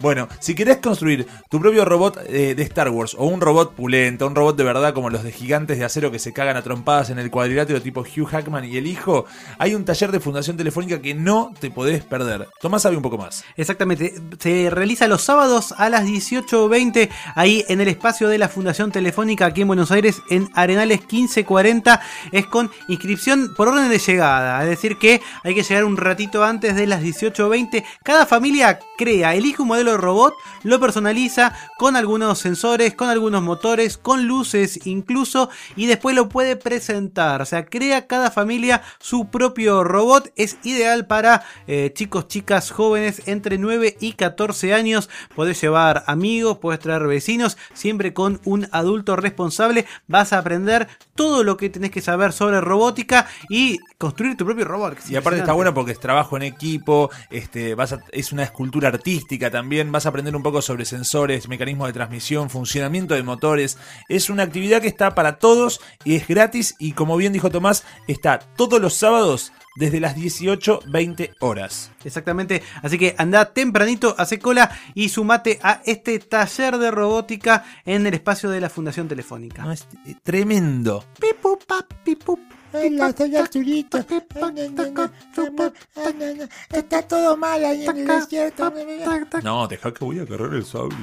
Bueno, 0.00 0.28
si 0.40 0.54
querés 0.54 0.78
construir 0.78 1.26
tu 1.48 1.60
propio 1.60 1.84
robot 1.84 2.18
eh, 2.26 2.54
de 2.54 2.62
Star 2.62 2.90
Wars 2.90 3.14
o 3.18 3.26
un 3.26 3.40
robot 3.40 3.74
pulento, 3.74 4.26
un 4.26 4.34
robot 4.34 4.56
de 4.56 4.64
verdad 4.64 4.94
como 4.94 5.10
los 5.10 5.22
de 5.22 5.32
gigantes 5.32 5.78
de 5.78 5.84
acero 5.84 6.10
que 6.10 6.18
se 6.18 6.32
cagan 6.32 6.56
a 6.56 6.62
trompadas 6.62 7.10
en 7.10 7.18
el 7.18 7.30
cuadrilátero 7.30 7.80
tipo 7.80 8.00
Hugh 8.00 8.26
Hackman 8.26 8.64
y 8.64 8.76
el 8.76 8.86
hijo, 8.86 9.26
hay 9.58 9.74
un 9.74 9.84
taller 9.84 10.10
de 10.12 10.20
Fundación 10.20 10.56
Telefónica 10.56 11.00
que 11.00 11.14
no 11.14 11.52
te 11.58 11.70
podés 11.70 12.04
perder. 12.04 12.48
Tomás 12.60 12.82
sabe 12.82 12.96
un 12.96 13.02
poco 13.02 13.18
más. 13.18 13.44
Exactamente, 13.56 14.14
se 14.38 14.70
realiza 14.70 15.08
los 15.08 15.22
sábados 15.22 15.74
a 15.76 15.88
las 15.88 16.04
18.20 16.04 17.08
ahí 17.34 17.64
en 17.68 17.80
el 17.80 17.88
espacio 17.88 18.21
de 18.28 18.38
la 18.38 18.48
Fundación 18.48 18.92
Telefónica 18.92 19.46
aquí 19.46 19.62
en 19.62 19.68
Buenos 19.68 19.90
Aires 19.90 20.22
en 20.30 20.48
Arenales 20.54 21.00
1540 21.00 22.00
es 22.32 22.46
con 22.46 22.70
inscripción 22.88 23.54
por 23.54 23.68
orden 23.68 23.90
de 23.90 23.98
llegada, 23.98 24.62
es 24.62 24.68
decir 24.68 24.98
que 24.98 25.20
hay 25.42 25.54
que 25.54 25.62
llegar 25.62 25.84
un 25.84 25.96
ratito 25.96 26.44
antes 26.44 26.76
de 26.76 26.86
las 26.86 27.02
18.20, 27.02 27.84
cada 28.02 28.26
familia 28.26 28.78
crea, 28.96 29.34
elige 29.34 29.62
un 29.62 29.68
modelo 29.68 29.92
de 29.92 29.96
robot, 29.98 30.34
lo 30.62 30.78
personaliza 30.80 31.54
con 31.78 31.96
algunos 31.96 32.38
sensores, 32.38 32.94
con 32.94 33.08
algunos 33.08 33.42
motores, 33.42 33.98
con 33.98 34.26
luces 34.26 34.86
incluso 34.86 35.50
y 35.76 35.86
después 35.86 36.14
lo 36.14 36.28
puede 36.28 36.56
presentar, 36.56 37.42
o 37.42 37.46
sea, 37.46 37.66
crea 37.66 38.06
cada 38.06 38.30
familia 38.30 38.82
su 38.98 39.28
propio 39.28 39.84
robot, 39.84 40.32
es 40.36 40.58
ideal 40.62 41.06
para 41.06 41.44
eh, 41.66 41.92
chicos, 41.94 42.28
chicas, 42.28 42.70
jóvenes 42.70 43.22
entre 43.26 43.58
9 43.58 43.96
y 44.00 44.12
14 44.12 44.74
años, 44.74 45.10
podés 45.34 45.60
llevar 45.60 46.04
amigos, 46.06 46.58
podés 46.58 46.80
traer 46.80 47.06
vecinos, 47.06 47.56
siempre 47.74 48.11
con 48.12 48.40
un 48.44 48.68
adulto 48.72 49.16
responsable, 49.16 49.86
vas 50.08 50.32
a 50.32 50.38
aprender 50.38 50.88
todo 51.14 51.44
lo 51.44 51.56
que 51.56 51.70
tenés 51.70 51.90
que 51.90 52.00
saber 52.00 52.32
sobre 52.32 52.60
robótica 52.60 53.26
y 53.48 53.78
construir 53.98 54.36
tu 54.36 54.44
propio 54.44 54.64
robot. 54.64 54.98
Y 55.08 55.16
aparte 55.16 55.38
está 55.40 55.52
bueno 55.52 55.74
porque 55.74 55.92
es 55.92 56.00
trabajo 56.00 56.36
en 56.36 56.42
equipo, 56.42 57.10
este, 57.30 57.74
vas 57.74 57.92
a- 57.92 58.00
es 58.12 58.32
una 58.32 58.42
escultura 58.42 58.88
artística 58.88 59.50
también, 59.50 59.92
vas 59.92 60.06
a 60.06 60.08
aprender 60.10 60.34
un 60.34 60.42
poco 60.42 60.60
sobre 60.62 60.84
sensores, 60.84 61.48
mecanismos 61.48 61.86
de 61.88 61.92
transmisión, 61.92 62.50
funcionamiento 62.50 63.14
de 63.14 63.22
motores. 63.22 63.78
Es 64.08 64.30
una 64.30 64.42
actividad 64.42 64.80
que 64.80 64.88
está 64.88 65.14
para 65.14 65.38
todos 65.38 65.80
y 66.04 66.16
es 66.16 66.26
gratis 66.26 66.74
y 66.78 66.92
como 66.92 67.16
bien 67.16 67.32
dijo 67.32 67.50
Tomás, 67.50 67.84
está 68.08 68.38
todos 68.56 68.80
los 68.80 68.94
sábados 68.94 69.52
desde 69.76 70.00
las 70.00 70.16
18.20 70.16 71.34
horas. 71.40 71.90
Exactamente, 72.04 72.62
así 72.82 72.98
que 72.98 73.14
anda 73.18 73.52
tempranito, 73.52 74.14
hace 74.18 74.38
cola 74.38 74.70
y 74.94 75.08
sumate 75.08 75.58
a 75.62 75.82
este 75.84 76.18
taller 76.18 76.78
de 76.78 76.90
robótica 76.90 77.64
en 77.84 78.06
el 78.06 78.14
espacio 78.14 78.50
de 78.50 78.60
la 78.60 78.70
Fundación 78.70 79.08
Telefónica. 79.08 79.62
No, 79.64 79.72
es 79.72 79.86
eh, 80.06 80.14
tremendo. 80.22 81.04
Hola, 82.74 83.14
soy 83.16 83.36
Arturito. 83.36 83.98
Está 86.70 87.02
todo 87.02 87.36
mal 87.36 87.64
ahí 87.64 87.84
en 87.84 87.98
el 87.98 88.06
desierto. 88.06 88.72
No, 89.42 89.68
deja 89.68 89.92
que 89.92 90.04
voy 90.04 90.18
a 90.20 90.22
agarrar 90.22 90.54
el 90.54 90.64
sable. 90.64 90.96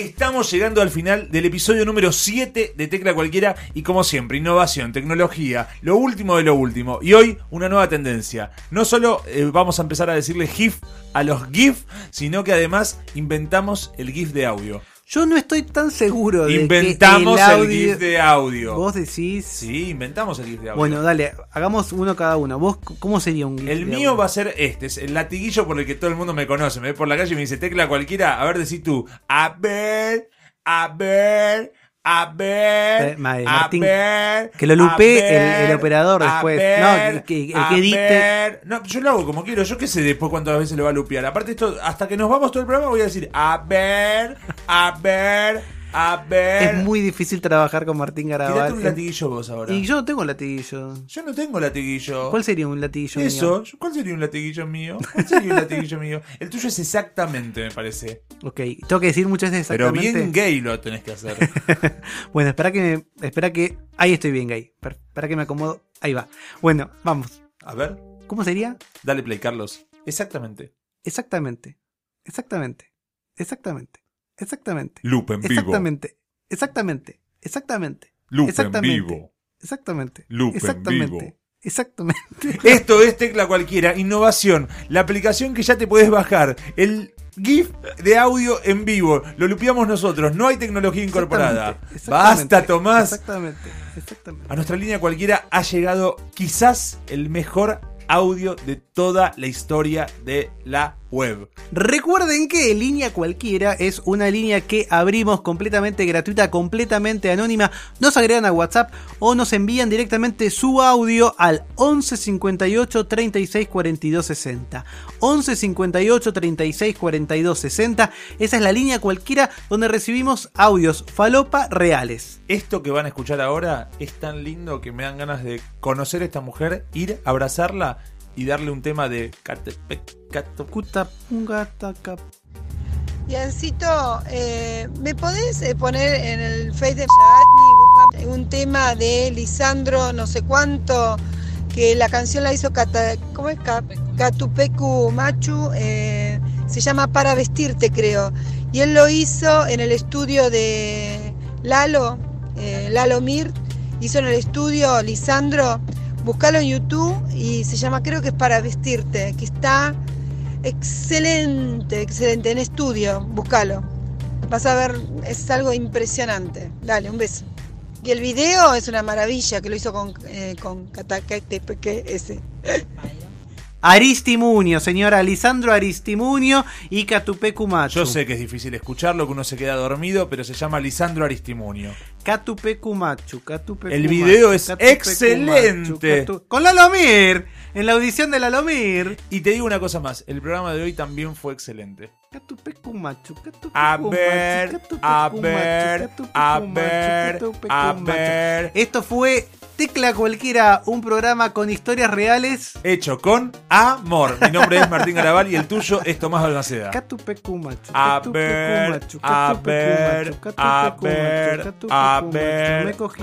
Estamos 0.00 0.50
llegando 0.50 0.80
al 0.80 0.88
final 0.88 1.30
del 1.30 1.44
episodio 1.44 1.84
número 1.84 2.10
7 2.10 2.72
de 2.74 2.88
Tecla 2.88 3.12
Cualquiera 3.12 3.54
y 3.74 3.82
como 3.82 4.02
siempre, 4.02 4.38
innovación, 4.38 4.94
tecnología, 4.94 5.68
lo 5.82 5.96
último 5.98 6.38
de 6.38 6.42
lo 6.42 6.54
último. 6.54 7.00
Y 7.02 7.12
hoy 7.12 7.36
una 7.50 7.68
nueva 7.68 7.90
tendencia. 7.90 8.50
No 8.70 8.86
solo 8.86 9.22
eh, 9.26 9.50
vamos 9.52 9.78
a 9.78 9.82
empezar 9.82 10.08
a 10.08 10.14
decirle 10.14 10.46
GIF 10.46 10.78
a 11.12 11.22
los 11.22 11.46
GIF, 11.50 11.82
sino 12.08 12.44
que 12.44 12.54
además 12.54 12.98
inventamos 13.14 13.92
el 13.98 14.10
GIF 14.10 14.32
de 14.32 14.46
audio. 14.46 14.80
Yo 15.12 15.26
no 15.26 15.36
estoy 15.36 15.62
tan 15.62 15.90
seguro 15.90 16.44
de 16.46 16.52
Inventamos 16.52 17.34
que 17.36 17.42
el, 17.42 17.50
el, 17.50 17.56
audio- 17.56 17.68
GIF 17.88 17.98
de 17.98 18.20
audio. 18.20 18.74
Vos 18.76 18.94
decís. 18.94 19.44
Sí, 19.44 19.90
inventamos 19.90 20.38
el 20.38 20.46
GIF 20.46 20.60
de 20.60 20.70
audio. 20.70 20.78
Bueno, 20.78 21.02
dale, 21.02 21.32
hagamos 21.50 21.92
uno 21.92 22.14
cada 22.14 22.36
uno. 22.36 22.60
¿Vos 22.60 22.78
cómo 23.00 23.18
sería 23.18 23.48
un 23.48 23.58
GIF 23.58 23.68
El 23.68 23.78
de 23.80 23.84
mío 23.86 24.10
audio? 24.10 24.16
va 24.18 24.26
a 24.26 24.28
ser 24.28 24.54
este, 24.56 24.86
es 24.86 24.98
el 24.98 25.12
latiguillo 25.12 25.66
por 25.66 25.80
el 25.80 25.84
que 25.84 25.96
todo 25.96 26.10
el 26.10 26.16
mundo 26.16 26.32
me 26.32 26.46
conoce. 26.46 26.78
Me 26.80 26.92
ve 26.92 26.94
por 26.94 27.08
la 27.08 27.16
calle 27.16 27.32
y 27.32 27.34
me 27.34 27.40
dice 27.40 27.56
tecla 27.56 27.88
cualquiera. 27.88 28.40
A 28.40 28.44
ver, 28.44 28.58
decís 28.58 28.84
tú. 28.84 29.04
A 29.26 29.56
ver, 29.58 30.30
a 30.64 30.94
ver, 30.96 31.72
a 32.02 32.32
ver. 32.34 33.02
Eh, 33.10 33.16
eh, 33.18 33.44
a 33.46 33.68
ver, 33.70 34.50
que 34.56 34.66
lo 34.66 34.74
ver, 34.96 35.62
el- 35.64 35.70
el 35.70 35.76
operador 35.76 36.22
a 36.22 36.32
después. 36.32 36.56
ver, 36.58 36.80
No, 36.80 37.22
que- 37.24 37.44
el 37.52 37.68
que 37.68 37.74
edite. 37.76 37.96
ver. 37.98 38.60
No, 38.64 38.82
yo 38.84 39.00
lo 39.00 39.10
hago 39.10 39.26
como 39.26 39.44
quiero. 39.44 39.62
Yo 39.62 39.76
qué 39.76 39.86
sé 39.86 40.02
después 40.02 40.30
cuántas 40.30 40.58
veces 40.58 40.76
lo 40.78 40.84
va 40.84 40.90
a 40.90 40.94
lupear. 40.94 41.24
Aparte, 41.26 41.50
esto, 41.52 41.76
hasta 41.82 42.08
que 42.08 42.16
nos 42.16 42.30
vamos 42.30 42.50
todo 42.50 42.60
el 42.62 42.66
programa, 42.66 42.90
voy 42.90 43.00
a 43.02 43.04
decir 43.04 43.28
a 43.32 43.62
ver, 43.66 44.36
a 44.66 44.98
ver, 45.02 45.62
a 45.92 46.24
ver. 46.28 46.62
Es 46.76 46.84
muy 46.84 47.00
difícil 47.00 47.40
trabajar 47.40 47.84
con 47.86 47.96
Martín 47.96 48.28
Garabal. 48.28 48.72
un 48.72 48.82
latiguillo 48.84 49.28
vos 49.28 49.50
ahora. 49.50 49.72
Y 49.74 49.82
yo 49.84 49.96
no 49.96 50.04
tengo 50.04 50.24
latiguillo. 50.24 50.94
Yo 51.06 51.22
no 51.22 51.34
tengo 51.34 51.58
latiguillo. 51.60 52.30
¿Cuál 52.30 52.44
sería 52.44 52.68
un 52.68 52.80
latiguillo 52.80 53.20
Eso, 53.20 53.60
mío? 53.62 53.72
¿cuál 53.78 53.92
sería 53.94 54.14
un 54.14 54.20
latiguillo 54.20 54.66
mío? 54.66 54.98
¿Cuál 55.12 55.26
sería 55.28 55.50
un 55.54 55.60
latiguillo 55.60 55.98
mío? 56.00 56.22
El 56.38 56.50
tuyo 56.50 56.68
es 56.68 56.78
exactamente, 56.78 57.64
me 57.64 57.70
parece. 57.70 58.22
Ok, 58.42 58.60
tengo 58.86 59.00
que 59.00 59.06
decir 59.08 59.26
muchas 59.28 59.50
veces 59.50 59.68
Pero 59.68 59.88
exactamente. 59.88 60.18
bien 60.18 60.32
gay 60.32 60.60
lo 60.60 60.78
tenés 60.80 61.02
que 61.02 61.12
hacer. 61.12 61.36
Bueno, 62.32 62.50
espera 62.50 62.70
que 62.72 63.04
me, 63.20 63.26
espera 63.26 63.52
que. 63.52 63.76
Ahí 63.96 64.12
estoy 64.12 64.30
bien, 64.30 64.48
gay. 64.48 64.72
Per- 64.80 64.92
Espera 64.92 65.28
que 65.28 65.36
me 65.36 65.42
acomodo. 65.42 65.82
Ahí 66.00 66.12
va. 66.14 66.28
Bueno, 66.62 66.90
vamos. 67.02 67.42
A 67.64 67.74
ver, 67.74 67.98
¿Cómo 68.26 68.44
sería? 68.44 68.76
dale 69.02 69.22
play, 69.22 69.38
Carlos. 69.38 69.86
Exactamente. 70.06 70.72
Exactamente. 71.04 71.78
Exactamente. 72.24 72.92
Exactamente. 73.36 74.00
Exactamente. 74.40 75.00
Loop 75.04 75.30
en 75.30 75.40
vivo. 75.40 75.52
Exactamente. 75.52 76.16
Exactamente. 76.48 77.20
Exactamente. 77.40 78.12
Loop 78.28 78.44
en 78.44 78.48
Exactamente. 78.48 78.94
vivo. 79.14 79.32
Exactamente. 79.60 80.24
Loop 80.28 80.50
en 80.50 80.56
Exactamente. 80.56 81.06
vivo. 81.06 81.36
Exactamente. 81.62 82.58
Esto 82.64 83.02
es 83.02 83.16
Tecla 83.16 83.46
Cualquiera, 83.46 83.96
innovación. 83.96 84.68
La 84.88 85.00
aplicación 85.00 85.54
que 85.54 85.62
ya 85.62 85.76
te 85.76 85.86
puedes 85.86 86.10
bajar. 86.10 86.56
El 86.76 87.14
GIF 87.42 87.70
de 88.02 88.18
audio 88.18 88.58
en 88.64 88.84
vivo. 88.84 89.22
Lo 89.36 89.46
lupeamos 89.46 89.86
nosotros. 89.86 90.34
No 90.34 90.48
hay 90.48 90.56
tecnología 90.56 91.04
incorporada. 91.04 91.78
Exactamente, 91.92 91.96
exactamente, 91.96 92.54
Basta, 92.54 92.66
Tomás. 92.66 93.12
Exactamente. 93.12 93.70
Exactamente. 93.96 94.46
A 94.48 94.54
nuestra 94.56 94.76
línea 94.76 94.98
cualquiera 94.98 95.46
ha 95.50 95.62
llegado 95.62 96.16
quizás 96.34 96.98
el 97.08 97.28
mejor 97.28 97.80
audio 98.08 98.56
de 98.66 98.76
toda 98.76 99.32
la 99.36 99.46
historia 99.46 100.06
de 100.24 100.50
la 100.64 100.96
Recuerden 101.72 102.46
que 102.46 102.72
Línea 102.74 103.12
Cualquiera 103.12 103.72
es 103.72 104.00
una 104.04 104.30
línea 104.30 104.60
que 104.60 104.86
abrimos 104.90 105.40
completamente 105.40 106.06
gratuita, 106.06 106.50
completamente 106.50 107.30
anónima. 107.32 107.70
Nos 107.98 108.16
agregan 108.16 108.46
a 108.46 108.52
WhatsApp 108.52 108.92
o 109.18 109.34
nos 109.34 109.52
envían 109.52 109.90
directamente 109.90 110.50
su 110.50 110.80
audio 110.80 111.34
al 111.36 111.64
11 111.74 112.16
58 112.16 113.06
36 113.06 113.68
42 113.68 114.26
60. 114.26 114.84
11 115.18 115.56
58 115.56 116.32
36 116.32 116.98
42 116.98 117.58
60. 117.58 118.12
Esa 118.38 118.56
es 118.56 118.62
la 118.62 118.72
línea 118.72 119.00
cualquiera 119.00 119.50
donde 119.68 119.88
recibimos 119.88 120.50
audios 120.54 121.04
falopa 121.12 121.68
reales. 121.68 122.40
Esto 122.46 122.82
que 122.82 122.90
van 122.90 123.06
a 123.06 123.08
escuchar 123.08 123.40
ahora 123.40 123.90
es 123.98 124.12
tan 124.12 124.44
lindo 124.44 124.80
que 124.80 124.92
me 124.92 125.02
dan 125.02 125.18
ganas 125.18 125.42
de 125.42 125.60
conocer 125.80 126.22
a 126.22 126.26
esta 126.26 126.40
mujer, 126.40 126.84
ir, 126.94 127.20
abrazarla 127.24 127.98
y 128.36 128.44
darle 128.46 128.70
un 128.70 128.82
tema 128.82 129.08
de 129.08 129.30
Yancito, 133.28 134.20
eh, 134.28 134.88
¿me 135.00 135.14
podés 135.14 135.62
eh, 135.62 135.74
poner 135.76 136.14
en 136.24 136.40
el 136.40 136.72
Face 136.74 136.94
de 136.96 137.06
un 138.26 138.48
tema 138.48 138.94
de 138.96 139.30
Lisandro, 139.30 140.12
no 140.12 140.26
sé 140.26 140.42
cuánto, 140.42 141.16
que 141.72 141.94
la 141.94 142.08
canción 142.08 142.42
la 142.42 142.52
hizo 142.52 142.72
Cata, 142.72 143.14
¿cómo 143.32 143.48
es? 143.50 143.58
Ca- 143.60 143.84
Catupecu 144.16 145.12
Machu, 145.12 145.70
eh, 145.74 146.40
se 146.66 146.80
llama 146.80 147.06
Para 147.06 147.34
Vestirte, 147.36 147.90
creo. 147.90 148.32
Y 148.72 148.80
él 148.80 148.94
lo 148.94 149.08
hizo 149.08 149.66
en 149.68 149.78
el 149.80 149.92
estudio 149.92 150.50
de 150.50 151.32
Lalo, 151.62 152.18
eh, 152.56 152.88
Lalo 152.90 153.20
Mir, 153.20 153.52
hizo 154.00 154.18
en 154.18 154.26
el 154.26 154.34
estudio 154.34 155.02
Lisandro, 155.02 155.80
buscalo 156.24 156.58
en 156.58 156.68
YouTube 156.68 157.16
y 157.34 157.64
se 157.64 157.76
llama, 157.76 158.02
creo 158.02 158.22
que 158.22 158.28
es 158.28 158.34
Para 158.34 158.60
Vestirte, 158.60 159.34
que 159.36 159.44
está 159.44 159.94
excelente, 160.62 162.02
excelente, 162.02 162.50
en 162.50 162.58
estudio, 162.58 163.20
búscalo. 163.20 163.82
Vas 164.48 164.66
a 164.66 164.74
ver, 164.74 165.00
es 165.26 165.50
algo 165.50 165.72
impresionante. 165.72 166.70
Dale, 166.82 167.10
un 167.10 167.18
beso. 167.18 167.44
Y 168.02 168.10
el 168.10 168.20
video 168.20 168.74
es 168.74 168.88
una 168.88 169.02
maravilla, 169.02 169.60
que 169.60 169.68
lo 169.68 169.76
hizo 169.76 169.92
con, 169.92 170.14
eh, 170.26 170.56
con 170.60 170.88
ese. 172.06 172.40
Aristimunio, 173.82 174.78
señora 174.80 175.22
Lisandro 175.22 175.72
Aristimunio 175.72 176.64
y 176.90 177.04
Catupecu 177.04 177.66
Machu. 177.66 178.00
Yo 178.00 178.06
sé 178.06 178.26
que 178.26 178.34
es 178.34 178.38
difícil 178.38 178.74
escucharlo, 178.74 179.26
que 179.26 179.32
uno 179.32 179.44
se 179.44 179.56
queda 179.56 179.74
dormido, 179.76 180.28
pero 180.28 180.44
se 180.44 180.54
llama 180.54 180.80
Lisandro 180.80 181.24
Aristimunio. 181.24 181.92
Catupecu 182.22 182.94
Machu, 182.94 183.42
Catupecu 183.42 183.94
El 183.94 184.08
video 184.08 184.48
Machu, 184.48 184.52
es 184.52 184.66
Catupecu 184.66 184.92
excelente. 184.92 185.80
Machu, 185.80 185.98
Catu- 185.98 186.44
Con 186.48 186.62
Lalomir, 186.62 187.46
en 187.74 187.86
la 187.86 187.92
audición 187.92 188.30
de 188.30 188.38
Lalomir. 188.40 189.16
Y 189.30 189.40
te 189.40 189.50
digo 189.50 189.64
una 189.66 189.80
cosa 189.80 190.00
más, 190.00 190.24
el 190.26 190.40
programa 190.42 190.74
de 190.74 190.82
hoy 190.82 190.92
también 190.92 191.34
fue 191.34 191.52
excelente. 191.54 192.10
A 193.74 193.96
ver, 193.96 194.80
a 195.02 195.30
Machu, 195.30 195.40
ver, 195.40 196.10
a 196.32 196.60
Machu, 196.60 196.72
ver, 196.72 197.40
a 197.68 197.92
ver. 197.92 198.72
Esto 198.74 199.02
fue 199.02 199.48
Tecla 199.74 200.14
Cualquiera, 200.14 200.82
un 200.86 201.00
programa 201.00 201.52
con 201.52 201.70
historias 201.70 202.08
reales. 202.08 202.78
Hecho 202.84 203.18
con 203.18 203.50
amor. 203.68 204.38
Mi 204.42 204.50
nombre 204.52 204.78
es 204.78 204.88
Martín 204.88 205.16
Garabal 205.16 205.50
y 205.50 205.56
el 205.56 205.66
tuyo 205.66 206.00
es 206.04 206.20
Tomás 206.20 206.42
Balmaceda. 206.42 206.92
Catupecu 206.92 207.56
Machu, 207.56 207.90
A 207.92 208.20
Catupecu 208.20 208.32
ver, 208.32 208.90
Machu, 208.90 209.18
a 209.22 209.48
Catupecu 209.48 209.62
ver, 209.62 210.26
Machu, 210.28 210.40
Catupecu 210.40 210.66
a 210.68 210.90
ver, 211.00 211.74
a 211.90 212.20
ver, 212.20 212.84
Me 212.86 212.92
cogí 212.92 213.22